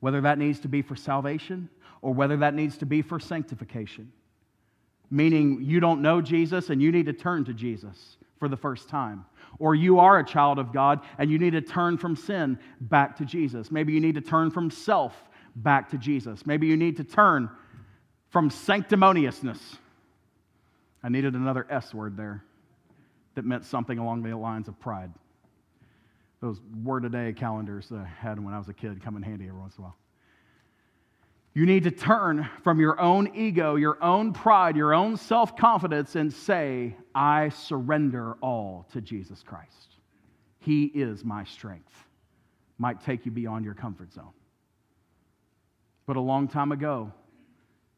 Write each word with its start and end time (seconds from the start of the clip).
Whether 0.00 0.20
that 0.22 0.36
needs 0.36 0.60
to 0.60 0.68
be 0.68 0.82
for 0.82 0.96
salvation 0.96 1.70
or 2.02 2.12
whether 2.12 2.36
that 2.38 2.52
needs 2.52 2.76
to 2.78 2.86
be 2.86 3.00
for 3.00 3.18
sanctification, 3.18 4.12
meaning 5.10 5.62
you 5.62 5.80
don't 5.80 6.02
know 6.02 6.20
Jesus 6.20 6.68
and 6.68 6.82
you 6.82 6.92
need 6.92 7.06
to 7.06 7.14
turn 7.14 7.46
to 7.46 7.54
Jesus 7.54 8.18
for 8.40 8.48
the 8.48 8.56
first 8.56 8.88
time. 8.88 9.24
Or 9.60 9.74
you 9.76 10.00
are 10.00 10.18
a 10.18 10.24
child 10.24 10.58
of 10.58 10.72
God 10.72 11.00
and 11.18 11.30
you 11.30 11.38
need 11.38 11.50
to 11.50 11.60
turn 11.60 11.98
from 11.98 12.16
sin 12.16 12.58
back 12.80 13.16
to 13.18 13.24
Jesus. 13.24 13.70
Maybe 13.70 13.92
you 13.92 14.00
need 14.00 14.16
to 14.16 14.20
turn 14.20 14.50
from 14.50 14.70
self 14.70 15.14
back 15.54 15.90
to 15.90 15.98
Jesus. 15.98 16.44
Maybe 16.46 16.66
you 16.66 16.76
need 16.76 16.96
to 16.96 17.04
turn 17.04 17.50
from 18.30 18.50
sanctimoniousness. 18.50 19.60
I 21.02 21.08
needed 21.08 21.34
another 21.34 21.66
S 21.70 21.94
word 21.94 22.16
there 22.16 22.42
that 23.34 23.44
meant 23.44 23.64
something 23.64 23.98
along 23.98 24.22
the 24.22 24.36
lines 24.36 24.68
of 24.68 24.78
pride. 24.80 25.12
Those 26.40 26.58
word 26.82 27.04
a 27.04 27.10
day 27.10 27.34
calendars 27.34 27.88
that 27.90 27.98
I 27.98 28.06
had 28.06 28.42
when 28.42 28.54
I 28.54 28.58
was 28.58 28.68
a 28.68 28.74
kid 28.74 29.02
come 29.02 29.16
in 29.16 29.22
handy 29.22 29.46
every 29.46 29.60
once 29.60 29.76
in 29.76 29.82
a 29.82 29.86
while. 29.88 29.96
You 31.52 31.66
need 31.66 31.82
to 31.84 31.90
turn 31.90 32.48
from 32.62 32.78
your 32.78 33.00
own 33.00 33.34
ego, 33.34 33.74
your 33.74 34.02
own 34.02 34.32
pride, 34.32 34.76
your 34.76 34.94
own 34.94 35.16
self 35.16 35.56
confidence, 35.56 36.14
and 36.14 36.32
say, 36.32 36.96
I 37.14 37.48
surrender 37.48 38.34
all 38.40 38.86
to 38.92 39.00
Jesus 39.00 39.42
Christ. 39.42 39.96
He 40.60 40.84
is 40.84 41.24
my 41.24 41.44
strength. 41.44 41.92
Might 42.78 43.00
take 43.00 43.26
you 43.26 43.32
beyond 43.32 43.64
your 43.64 43.74
comfort 43.74 44.12
zone. 44.12 44.32
But 46.06 46.16
a 46.16 46.20
long 46.20 46.46
time 46.46 46.70
ago, 46.70 47.12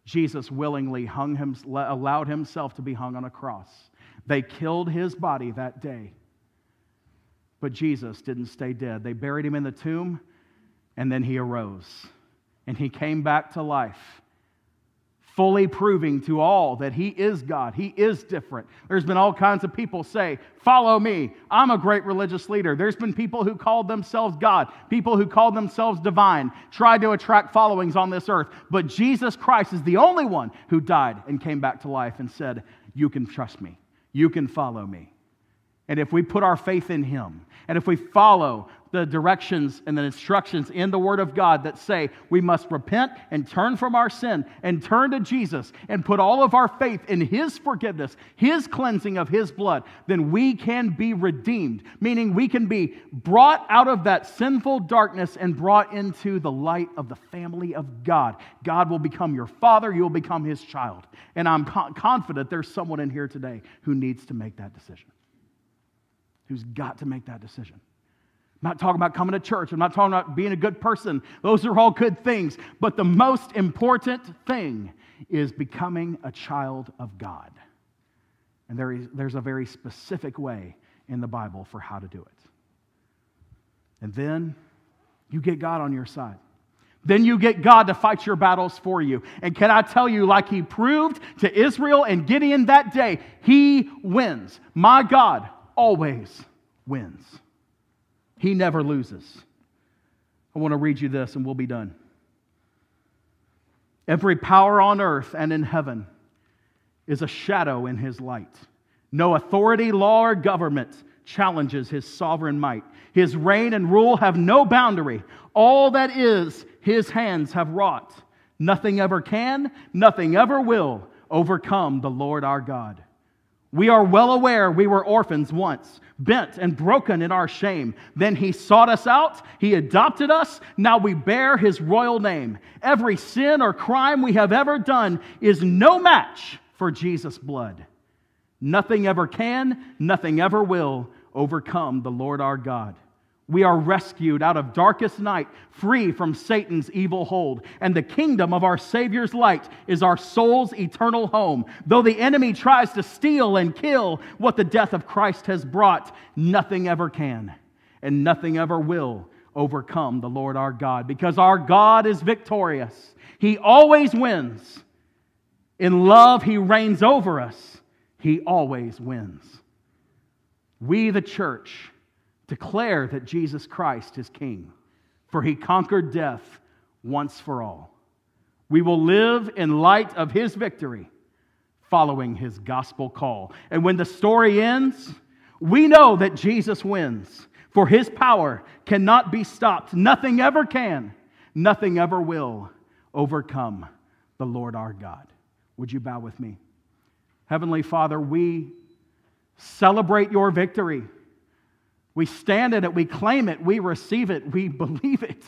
Jesus 0.06 0.50
willingly 0.50 1.04
hung 1.04 1.36
him, 1.36 1.54
allowed 1.66 2.28
himself 2.28 2.74
to 2.74 2.82
be 2.82 2.94
hung 2.94 3.16
on 3.16 3.24
a 3.24 3.30
cross. 3.30 3.68
They 4.26 4.40
killed 4.40 4.90
his 4.90 5.14
body 5.14 5.50
that 5.52 5.80
day. 5.80 6.14
But 7.60 7.72
Jesus 7.72 8.22
didn't 8.22 8.46
stay 8.46 8.72
dead. 8.72 9.04
They 9.04 9.12
buried 9.12 9.46
him 9.46 9.54
in 9.54 9.62
the 9.62 9.70
tomb, 9.70 10.20
and 10.96 11.12
then 11.12 11.22
he 11.22 11.38
arose 11.38 12.06
and 12.66 12.76
he 12.76 12.88
came 12.88 13.22
back 13.22 13.52
to 13.54 13.62
life 13.62 14.22
fully 15.34 15.66
proving 15.66 16.20
to 16.20 16.40
all 16.40 16.76
that 16.76 16.92
he 16.92 17.08
is 17.08 17.42
God. 17.42 17.74
He 17.74 17.94
is 17.96 18.22
different. 18.22 18.66
There's 18.88 19.04
been 19.04 19.16
all 19.16 19.32
kinds 19.32 19.64
of 19.64 19.72
people 19.72 20.04
say, 20.04 20.38
Follow 20.62 21.00
me. 21.00 21.32
I'm 21.50 21.70
a 21.70 21.78
great 21.78 22.04
religious 22.04 22.48
leader. 22.48 22.76
There's 22.76 22.96
been 22.96 23.14
people 23.14 23.42
who 23.42 23.56
called 23.56 23.88
themselves 23.88 24.36
God, 24.36 24.68
people 24.90 25.16
who 25.16 25.26
called 25.26 25.56
themselves 25.56 26.00
divine, 26.00 26.52
tried 26.70 27.00
to 27.00 27.12
attract 27.12 27.52
followings 27.52 27.96
on 27.96 28.10
this 28.10 28.28
earth. 28.28 28.48
But 28.70 28.86
Jesus 28.86 29.34
Christ 29.34 29.72
is 29.72 29.82
the 29.82 29.96
only 29.96 30.24
one 30.24 30.50
who 30.68 30.80
died 30.80 31.22
and 31.26 31.40
came 31.40 31.60
back 31.60 31.80
to 31.82 31.88
life 31.88 32.14
and 32.18 32.30
said, 32.30 32.62
You 32.94 33.08
can 33.08 33.26
trust 33.26 33.60
me. 33.60 33.78
You 34.12 34.28
can 34.28 34.46
follow 34.46 34.86
me. 34.86 35.12
And 35.92 36.00
if 36.00 36.10
we 36.10 36.22
put 36.22 36.42
our 36.42 36.56
faith 36.56 36.88
in 36.88 37.02
him, 37.02 37.44
and 37.68 37.76
if 37.76 37.86
we 37.86 37.96
follow 37.96 38.70
the 38.92 39.04
directions 39.04 39.82
and 39.84 39.96
the 39.98 40.00
instructions 40.00 40.70
in 40.70 40.90
the 40.90 40.98
Word 40.98 41.20
of 41.20 41.34
God 41.34 41.64
that 41.64 41.76
say 41.76 42.08
we 42.30 42.40
must 42.40 42.70
repent 42.70 43.12
and 43.30 43.46
turn 43.46 43.76
from 43.76 43.94
our 43.94 44.08
sin 44.08 44.46
and 44.62 44.82
turn 44.82 45.10
to 45.10 45.20
Jesus 45.20 45.70
and 45.90 46.02
put 46.02 46.18
all 46.18 46.42
of 46.42 46.54
our 46.54 46.66
faith 46.66 47.02
in 47.08 47.20
His 47.20 47.58
forgiveness, 47.58 48.16
His 48.36 48.66
cleansing 48.66 49.18
of 49.18 49.28
His 49.28 49.52
blood, 49.52 49.82
then 50.06 50.32
we 50.32 50.54
can 50.54 50.88
be 50.88 51.12
redeemed, 51.12 51.82
meaning 52.00 52.32
we 52.32 52.48
can 52.48 52.68
be 52.68 52.94
brought 53.12 53.66
out 53.68 53.86
of 53.86 54.04
that 54.04 54.26
sinful 54.26 54.80
darkness 54.80 55.36
and 55.36 55.54
brought 55.54 55.92
into 55.92 56.40
the 56.40 56.50
light 56.50 56.88
of 56.96 57.10
the 57.10 57.16
family 57.16 57.74
of 57.74 58.02
God. 58.02 58.36
God 58.64 58.88
will 58.88 58.98
become 58.98 59.34
your 59.34 59.46
father, 59.46 59.92
you 59.92 60.00
will 60.00 60.08
become 60.08 60.42
His 60.42 60.62
child. 60.62 61.06
And 61.36 61.46
I'm 61.46 61.66
confident 61.66 62.48
there's 62.48 62.72
someone 62.72 62.98
in 62.98 63.10
here 63.10 63.28
today 63.28 63.60
who 63.82 63.94
needs 63.94 64.24
to 64.24 64.32
make 64.32 64.56
that 64.56 64.72
decision, 64.72 65.12
who's 66.52 66.64
got 66.64 66.98
to 66.98 67.06
make 67.06 67.24
that 67.24 67.40
decision. 67.40 67.74
I'm 67.76 68.68
not 68.68 68.78
talking 68.78 68.96
about 68.96 69.14
coming 69.14 69.32
to 69.32 69.40
church. 69.40 69.72
I'm 69.72 69.78
not 69.78 69.94
talking 69.94 70.12
about 70.12 70.36
being 70.36 70.52
a 70.52 70.56
good 70.56 70.80
person. 70.80 71.22
Those 71.42 71.64
are 71.64 71.76
all 71.78 71.90
good 71.90 72.22
things. 72.22 72.58
But 72.78 72.96
the 72.96 73.04
most 73.04 73.52
important 73.52 74.22
thing 74.46 74.92
is 75.30 75.50
becoming 75.50 76.18
a 76.22 76.30
child 76.30 76.92
of 76.98 77.16
God. 77.16 77.50
And 78.68 78.78
there 78.78 78.92
is, 78.92 79.08
there's 79.14 79.34
a 79.34 79.40
very 79.40 79.64
specific 79.64 80.38
way 80.38 80.76
in 81.08 81.20
the 81.20 81.26
Bible 81.26 81.64
for 81.64 81.80
how 81.80 81.98
to 81.98 82.06
do 82.06 82.20
it. 82.20 82.48
And 84.02 84.14
then 84.14 84.54
you 85.30 85.40
get 85.40 85.58
God 85.58 85.80
on 85.80 85.92
your 85.92 86.06
side. 86.06 86.36
Then 87.04 87.24
you 87.24 87.38
get 87.38 87.62
God 87.62 87.88
to 87.88 87.94
fight 87.94 88.26
your 88.26 88.36
battles 88.36 88.78
for 88.78 89.00
you. 89.00 89.22
And 89.40 89.56
can 89.56 89.70
I 89.70 89.82
tell 89.82 90.08
you, 90.08 90.26
like 90.26 90.48
he 90.48 90.60
proved 90.60 91.20
to 91.40 91.52
Israel 91.52 92.04
and 92.04 92.26
Gideon 92.26 92.66
that 92.66 92.92
day, 92.92 93.20
he 93.40 93.90
wins. 94.02 94.60
My 94.74 95.02
God 95.02 95.48
always 95.76 96.42
wins. 96.86 97.24
He 98.38 98.54
never 98.54 98.82
loses. 98.82 99.24
I 100.54 100.58
want 100.58 100.72
to 100.72 100.76
read 100.76 101.00
you 101.00 101.08
this 101.08 101.36
and 101.36 101.44
we'll 101.44 101.54
be 101.54 101.66
done. 101.66 101.94
Every 104.08 104.36
power 104.36 104.80
on 104.80 105.00
earth 105.00 105.34
and 105.36 105.52
in 105.52 105.62
heaven 105.62 106.06
is 107.06 107.22
a 107.22 107.26
shadow 107.26 107.86
in 107.86 107.96
his 107.96 108.20
light. 108.20 108.54
No 109.12 109.36
authority, 109.36 109.92
law, 109.92 110.22
or 110.22 110.34
government 110.34 110.90
challenges 111.24 111.88
his 111.88 112.06
sovereign 112.06 112.58
might. 112.58 112.84
His 113.12 113.36
reign 113.36 113.74
and 113.74 113.92
rule 113.92 114.16
have 114.16 114.36
no 114.36 114.64
boundary. 114.64 115.22
All 115.54 115.90
that 115.92 116.16
is, 116.16 116.64
his 116.80 117.10
hands 117.10 117.52
have 117.52 117.68
wrought. 117.70 118.12
Nothing 118.58 119.00
ever 119.00 119.20
can, 119.20 119.70
nothing 119.92 120.36
ever 120.36 120.60
will 120.60 121.06
overcome 121.30 122.00
the 122.00 122.10
Lord 122.10 122.44
our 122.44 122.60
God. 122.60 123.02
We 123.72 123.88
are 123.88 124.04
well 124.04 124.32
aware 124.32 124.70
we 124.70 124.86
were 124.86 125.04
orphans 125.04 125.50
once, 125.50 126.00
bent 126.18 126.58
and 126.58 126.76
broken 126.76 127.22
in 127.22 127.32
our 127.32 127.48
shame. 127.48 127.94
Then 128.14 128.36
he 128.36 128.52
sought 128.52 128.90
us 128.90 129.06
out, 129.06 129.40
he 129.58 129.74
adopted 129.74 130.30
us, 130.30 130.60
now 130.76 130.98
we 130.98 131.14
bear 131.14 131.56
his 131.56 131.80
royal 131.80 132.20
name. 132.20 132.58
Every 132.82 133.16
sin 133.16 133.62
or 133.62 133.72
crime 133.72 134.20
we 134.20 134.34
have 134.34 134.52
ever 134.52 134.78
done 134.78 135.20
is 135.40 135.62
no 135.62 135.98
match 135.98 136.58
for 136.74 136.90
Jesus' 136.90 137.38
blood. 137.38 137.86
Nothing 138.60 139.06
ever 139.06 139.26
can, 139.26 139.94
nothing 139.98 140.40
ever 140.40 140.62
will 140.62 141.08
overcome 141.34 142.02
the 142.02 142.10
Lord 142.10 142.42
our 142.42 142.58
God. 142.58 142.94
We 143.48 143.64
are 143.64 143.76
rescued 143.76 144.42
out 144.42 144.56
of 144.56 144.72
darkest 144.72 145.18
night, 145.18 145.48
free 145.70 146.12
from 146.12 146.34
Satan's 146.34 146.90
evil 146.92 147.24
hold. 147.24 147.62
And 147.80 147.94
the 147.94 148.02
kingdom 148.02 148.54
of 148.54 148.64
our 148.64 148.78
Savior's 148.78 149.34
light 149.34 149.68
is 149.86 150.02
our 150.02 150.16
soul's 150.16 150.72
eternal 150.74 151.26
home. 151.26 151.64
Though 151.86 152.02
the 152.02 152.18
enemy 152.18 152.52
tries 152.52 152.92
to 152.92 153.02
steal 153.02 153.56
and 153.56 153.74
kill 153.74 154.20
what 154.38 154.56
the 154.56 154.64
death 154.64 154.92
of 154.92 155.06
Christ 155.06 155.46
has 155.46 155.64
brought, 155.64 156.14
nothing 156.36 156.88
ever 156.88 157.10
can 157.10 157.54
and 158.02 158.24
nothing 158.24 158.58
ever 158.58 158.78
will 158.78 159.28
overcome 159.54 160.20
the 160.20 160.28
Lord 160.28 160.56
our 160.56 160.72
God 160.72 161.06
because 161.06 161.38
our 161.38 161.58
God 161.58 162.06
is 162.06 162.20
victorious. 162.20 163.14
He 163.38 163.58
always 163.58 164.12
wins. 164.14 164.82
In 165.78 166.06
love, 166.06 166.42
He 166.42 166.58
reigns 166.58 167.02
over 167.02 167.40
us. 167.40 167.80
He 168.18 168.40
always 168.40 169.00
wins. 169.00 169.44
We, 170.80 171.10
the 171.10 171.22
church, 171.22 171.91
declare 172.52 173.06
that 173.06 173.24
Jesus 173.24 173.66
Christ 173.66 174.18
is 174.18 174.28
King, 174.28 174.70
for 175.28 175.40
he 175.40 175.54
conquered 175.54 176.12
death 176.12 176.42
once 177.02 177.40
for 177.40 177.62
all. 177.62 177.96
We 178.68 178.82
will 178.82 179.02
live 179.02 179.48
in 179.56 179.80
light 179.80 180.14
of 180.18 180.32
his 180.32 180.54
victory, 180.54 181.08
following 181.88 182.36
his 182.36 182.58
gospel 182.58 183.08
call. 183.08 183.54
And 183.70 183.82
when 183.82 183.96
the 183.96 184.04
story 184.04 184.60
ends, 184.60 185.14
we 185.60 185.88
know 185.88 186.16
that 186.16 186.34
Jesus 186.34 186.84
wins, 186.84 187.48
for 187.70 187.86
his 187.86 188.10
power 188.10 188.62
cannot 188.84 189.32
be 189.32 189.44
stopped. 189.44 189.94
Nothing 189.94 190.38
ever 190.42 190.66
can, 190.66 191.14
nothing 191.54 191.98
ever 191.98 192.20
will 192.20 192.68
overcome 193.14 193.86
the 194.36 194.44
Lord 194.44 194.76
our 194.76 194.92
God. 194.92 195.26
Would 195.78 195.90
you 195.90 196.00
bow 196.00 196.20
with 196.20 196.38
me? 196.38 196.58
Heavenly 197.46 197.80
Father, 197.80 198.20
we 198.20 198.72
celebrate 199.56 200.30
your 200.30 200.50
victory. 200.50 201.04
We 202.14 202.26
stand 202.26 202.74
in 202.74 202.84
it, 202.84 202.94
we 202.94 203.04
claim 203.04 203.48
it, 203.48 203.62
we 203.62 203.78
receive 203.78 204.30
it, 204.30 204.52
we 204.52 204.68
believe 204.68 205.22
it. 205.22 205.42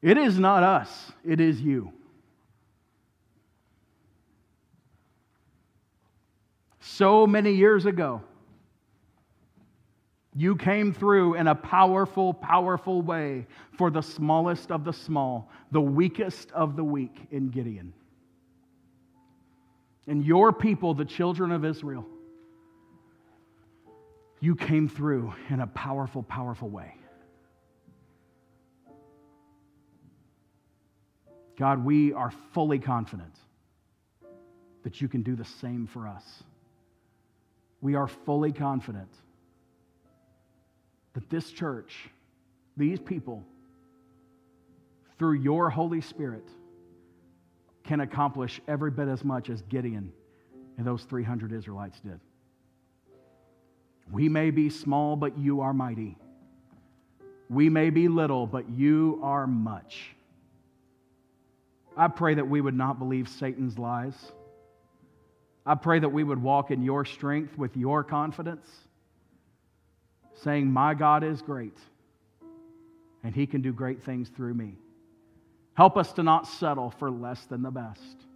It 0.00 0.16
is 0.16 0.38
not 0.38 0.62
us, 0.62 1.12
it 1.24 1.40
is 1.40 1.60
you. 1.60 1.92
So 6.80 7.26
many 7.26 7.52
years 7.52 7.86
ago, 7.86 8.22
you 10.34 10.56
came 10.56 10.92
through 10.92 11.34
in 11.34 11.48
a 11.48 11.54
powerful, 11.54 12.32
powerful 12.32 13.02
way 13.02 13.46
for 13.76 13.90
the 13.90 14.02
smallest 14.02 14.70
of 14.70 14.84
the 14.84 14.92
small, 14.92 15.50
the 15.72 15.80
weakest 15.80 16.52
of 16.52 16.76
the 16.76 16.84
weak 16.84 17.26
in 17.30 17.50
Gideon. 17.50 17.92
And 20.06 20.24
your 20.24 20.52
people, 20.52 20.94
the 20.94 21.04
children 21.04 21.50
of 21.50 21.64
Israel, 21.64 22.06
you 24.40 24.54
came 24.54 24.88
through 24.88 25.34
in 25.50 25.60
a 25.60 25.66
powerful, 25.66 26.22
powerful 26.22 26.68
way. 26.68 26.94
God, 31.56 31.84
we 31.84 32.12
are 32.12 32.30
fully 32.52 32.78
confident 32.78 33.34
that 34.84 35.00
you 35.00 35.08
can 35.08 35.22
do 35.22 35.34
the 35.34 35.44
same 35.44 35.88
for 35.88 36.06
us. 36.06 36.24
We 37.80 37.96
are 37.96 38.06
fully 38.06 38.52
confident 38.52 39.10
that 41.14 41.28
this 41.28 41.50
church, 41.50 42.08
these 42.76 43.00
people, 43.00 43.42
through 45.18 45.34
your 45.34 45.68
Holy 45.68 46.00
Spirit, 46.00 46.48
can 47.82 48.00
accomplish 48.00 48.60
every 48.68 48.92
bit 48.92 49.08
as 49.08 49.24
much 49.24 49.50
as 49.50 49.62
Gideon 49.62 50.12
and 50.76 50.86
those 50.86 51.02
300 51.04 51.52
Israelites 51.52 51.98
did. 52.00 52.20
We 54.10 54.28
may 54.28 54.50
be 54.50 54.70
small, 54.70 55.16
but 55.16 55.38
you 55.38 55.60
are 55.60 55.74
mighty. 55.74 56.16
We 57.50 57.68
may 57.68 57.90
be 57.90 58.08
little, 58.08 58.46
but 58.46 58.68
you 58.70 59.20
are 59.22 59.46
much. 59.46 60.14
I 61.96 62.08
pray 62.08 62.34
that 62.34 62.48
we 62.48 62.60
would 62.60 62.76
not 62.76 62.98
believe 62.98 63.28
Satan's 63.28 63.78
lies. 63.78 64.14
I 65.66 65.74
pray 65.74 65.98
that 65.98 66.08
we 66.08 66.24
would 66.24 66.40
walk 66.40 66.70
in 66.70 66.82
your 66.82 67.04
strength 67.04 67.58
with 67.58 67.76
your 67.76 68.04
confidence, 68.04 68.66
saying, 70.42 70.70
My 70.70 70.94
God 70.94 71.24
is 71.24 71.42
great, 71.42 71.76
and 73.24 73.34
he 73.34 73.46
can 73.46 73.60
do 73.60 73.72
great 73.72 74.02
things 74.02 74.28
through 74.28 74.54
me. 74.54 74.76
Help 75.74 75.96
us 75.96 76.12
to 76.14 76.22
not 76.22 76.46
settle 76.46 76.90
for 76.90 77.10
less 77.10 77.44
than 77.44 77.62
the 77.62 77.70
best. 77.70 78.27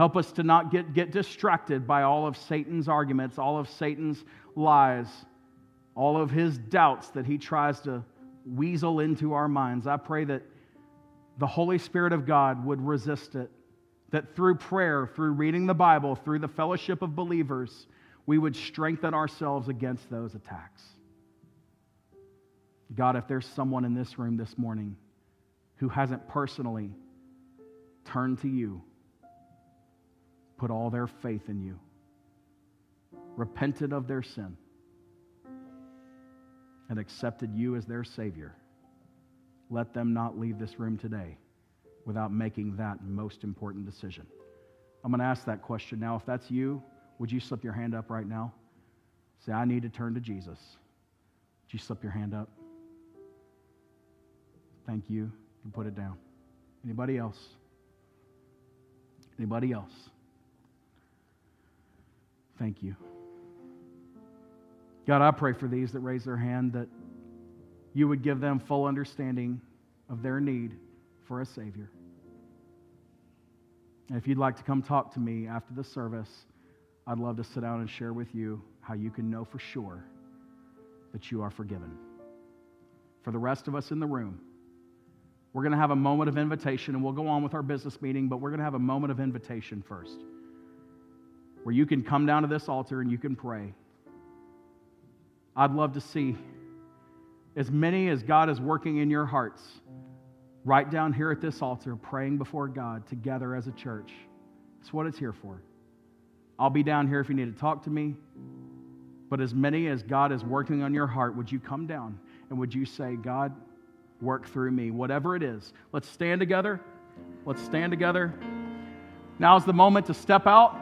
Help 0.00 0.16
us 0.16 0.32
to 0.32 0.42
not 0.42 0.70
get, 0.70 0.94
get 0.94 1.12
distracted 1.12 1.86
by 1.86 2.04
all 2.04 2.26
of 2.26 2.34
Satan's 2.34 2.88
arguments, 2.88 3.38
all 3.38 3.58
of 3.58 3.68
Satan's 3.68 4.24
lies, 4.56 5.06
all 5.94 6.16
of 6.16 6.30
his 6.30 6.56
doubts 6.56 7.10
that 7.10 7.26
he 7.26 7.36
tries 7.36 7.80
to 7.82 8.02
weasel 8.46 9.00
into 9.00 9.34
our 9.34 9.46
minds. 9.46 9.86
I 9.86 9.98
pray 9.98 10.24
that 10.24 10.40
the 11.36 11.46
Holy 11.46 11.76
Spirit 11.76 12.14
of 12.14 12.24
God 12.24 12.64
would 12.64 12.80
resist 12.80 13.34
it, 13.34 13.50
that 14.10 14.34
through 14.34 14.54
prayer, 14.54 15.06
through 15.14 15.32
reading 15.32 15.66
the 15.66 15.74
Bible, 15.74 16.14
through 16.14 16.38
the 16.38 16.48
fellowship 16.48 17.02
of 17.02 17.14
believers, 17.14 17.86
we 18.24 18.38
would 18.38 18.56
strengthen 18.56 19.12
ourselves 19.12 19.68
against 19.68 20.08
those 20.08 20.34
attacks. 20.34 20.82
God, 22.94 23.16
if 23.16 23.28
there's 23.28 23.44
someone 23.44 23.84
in 23.84 23.92
this 23.92 24.18
room 24.18 24.38
this 24.38 24.56
morning 24.56 24.96
who 25.76 25.90
hasn't 25.90 26.26
personally 26.26 26.90
turned 28.06 28.40
to 28.40 28.48
you, 28.48 28.80
put 30.60 30.70
all 30.70 30.90
their 30.90 31.06
faith 31.06 31.48
in 31.48 31.58
you, 31.62 31.78
repented 33.34 33.94
of 33.94 34.06
their 34.06 34.22
sin, 34.22 34.54
and 36.90 36.98
accepted 36.98 37.54
you 37.54 37.76
as 37.76 37.86
their 37.86 38.04
Savior, 38.04 38.54
let 39.70 39.94
them 39.94 40.12
not 40.12 40.38
leave 40.38 40.58
this 40.58 40.78
room 40.78 40.98
today 40.98 41.38
without 42.04 42.30
making 42.30 42.76
that 42.76 43.02
most 43.02 43.42
important 43.42 43.86
decision. 43.86 44.26
I'm 45.02 45.10
going 45.10 45.20
to 45.20 45.24
ask 45.24 45.46
that 45.46 45.62
question 45.62 45.98
now. 45.98 46.16
If 46.16 46.26
that's 46.26 46.50
you, 46.50 46.82
would 47.18 47.32
you 47.32 47.40
slip 47.40 47.64
your 47.64 47.72
hand 47.72 47.94
up 47.94 48.10
right 48.10 48.28
now? 48.28 48.52
Say, 49.46 49.52
I 49.52 49.64
need 49.64 49.82
to 49.82 49.88
turn 49.88 50.12
to 50.12 50.20
Jesus. 50.20 50.58
Would 50.58 51.72
you 51.72 51.78
slip 51.78 52.02
your 52.02 52.12
hand 52.12 52.34
up? 52.34 52.50
Thank 54.86 55.04
you. 55.08 55.22
You 55.22 55.32
can 55.62 55.70
put 55.70 55.86
it 55.86 55.94
down. 55.94 56.18
Anybody 56.84 57.16
else? 57.16 57.38
Anybody 59.38 59.72
else? 59.72 59.92
Thank 62.60 62.82
you. 62.82 62.94
God, 65.06 65.22
I 65.22 65.30
pray 65.30 65.54
for 65.54 65.66
these 65.66 65.92
that 65.92 66.00
raise 66.00 66.24
their 66.24 66.36
hand 66.36 66.74
that 66.74 66.88
you 67.94 68.06
would 68.06 68.22
give 68.22 68.38
them 68.38 68.60
full 68.60 68.84
understanding 68.84 69.62
of 70.10 70.22
their 70.22 70.40
need 70.40 70.76
for 71.26 71.40
a 71.40 71.46
Savior. 71.46 71.90
And 74.08 74.18
if 74.18 74.28
you'd 74.28 74.38
like 74.38 74.56
to 74.56 74.62
come 74.62 74.82
talk 74.82 75.14
to 75.14 75.20
me 75.20 75.48
after 75.48 75.72
the 75.72 75.82
service, 75.82 76.28
I'd 77.06 77.18
love 77.18 77.38
to 77.38 77.44
sit 77.44 77.60
down 77.60 77.80
and 77.80 77.88
share 77.88 78.12
with 78.12 78.34
you 78.34 78.62
how 78.82 78.92
you 78.92 79.10
can 79.10 79.30
know 79.30 79.44
for 79.44 79.58
sure 79.58 80.04
that 81.12 81.32
you 81.32 81.40
are 81.40 81.50
forgiven. 81.50 81.96
For 83.22 83.30
the 83.30 83.38
rest 83.38 83.68
of 83.68 83.74
us 83.74 83.90
in 83.90 84.00
the 84.00 84.06
room, 84.06 84.38
we're 85.54 85.62
going 85.62 85.72
to 85.72 85.78
have 85.78 85.92
a 85.92 85.96
moment 85.96 86.28
of 86.28 86.36
invitation 86.36 86.94
and 86.94 87.02
we'll 87.02 87.14
go 87.14 87.26
on 87.26 87.42
with 87.42 87.54
our 87.54 87.62
business 87.62 88.02
meeting, 88.02 88.28
but 88.28 88.36
we're 88.36 88.50
going 88.50 88.58
to 88.58 88.64
have 88.64 88.74
a 88.74 88.78
moment 88.78 89.10
of 89.10 89.18
invitation 89.18 89.82
first 89.88 90.20
where 91.62 91.74
you 91.74 91.86
can 91.86 92.02
come 92.02 92.26
down 92.26 92.42
to 92.42 92.48
this 92.48 92.68
altar 92.68 93.00
and 93.00 93.10
you 93.10 93.18
can 93.18 93.36
pray. 93.36 93.72
I'd 95.56 95.72
love 95.72 95.92
to 95.94 96.00
see 96.00 96.36
as 97.56 97.70
many 97.70 98.08
as 98.08 98.22
God 98.22 98.48
is 98.48 98.60
working 98.60 98.98
in 98.98 99.10
your 99.10 99.26
hearts 99.26 99.62
right 100.64 100.90
down 100.90 101.12
here 101.12 101.30
at 101.30 101.40
this 101.40 101.62
altar, 101.62 101.96
praying 101.96 102.38
before 102.38 102.68
God 102.68 103.06
together 103.08 103.54
as 103.54 103.66
a 103.66 103.72
church. 103.72 104.12
That's 104.78 104.92
what 104.92 105.06
it's 105.06 105.18
here 105.18 105.32
for. 105.32 105.62
I'll 106.58 106.70
be 106.70 106.82
down 106.82 107.08
here 107.08 107.20
if 107.20 107.28
you 107.28 107.34
need 107.34 107.52
to 107.52 107.58
talk 107.58 107.82
to 107.84 107.90
me. 107.90 108.14
But 109.30 109.40
as 109.40 109.54
many 109.54 109.86
as 109.88 110.02
God 110.02 110.32
is 110.32 110.44
working 110.44 110.82
on 110.82 110.92
your 110.92 111.06
heart, 111.06 111.36
would 111.36 111.50
you 111.50 111.60
come 111.60 111.86
down 111.86 112.18
and 112.50 112.58
would 112.58 112.74
you 112.74 112.84
say, 112.84 113.16
God, 113.16 113.54
work 114.20 114.48
through 114.48 114.72
me, 114.72 114.90
whatever 114.90 115.36
it 115.36 115.42
is? 115.42 115.72
Let's 115.92 116.08
stand 116.08 116.40
together. 116.40 116.80
Let's 117.46 117.62
stand 117.62 117.92
together. 117.92 118.34
Now's 119.38 119.64
the 119.64 119.72
moment 119.72 120.06
to 120.06 120.14
step 120.14 120.46
out, 120.46 120.78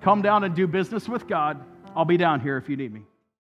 come 0.00 0.22
down 0.22 0.44
and 0.44 0.54
do 0.54 0.66
business 0.66 1.08
with 1.08 1.26
God. 1.26 1.62
I'll 1.94 2.04
be 2.04 2.16
down 2.16 2.40
here 2.40 2.56
if 2.56 2.68
you 2.68 2.76
need 2.76 2.92
me. 2.92 3.02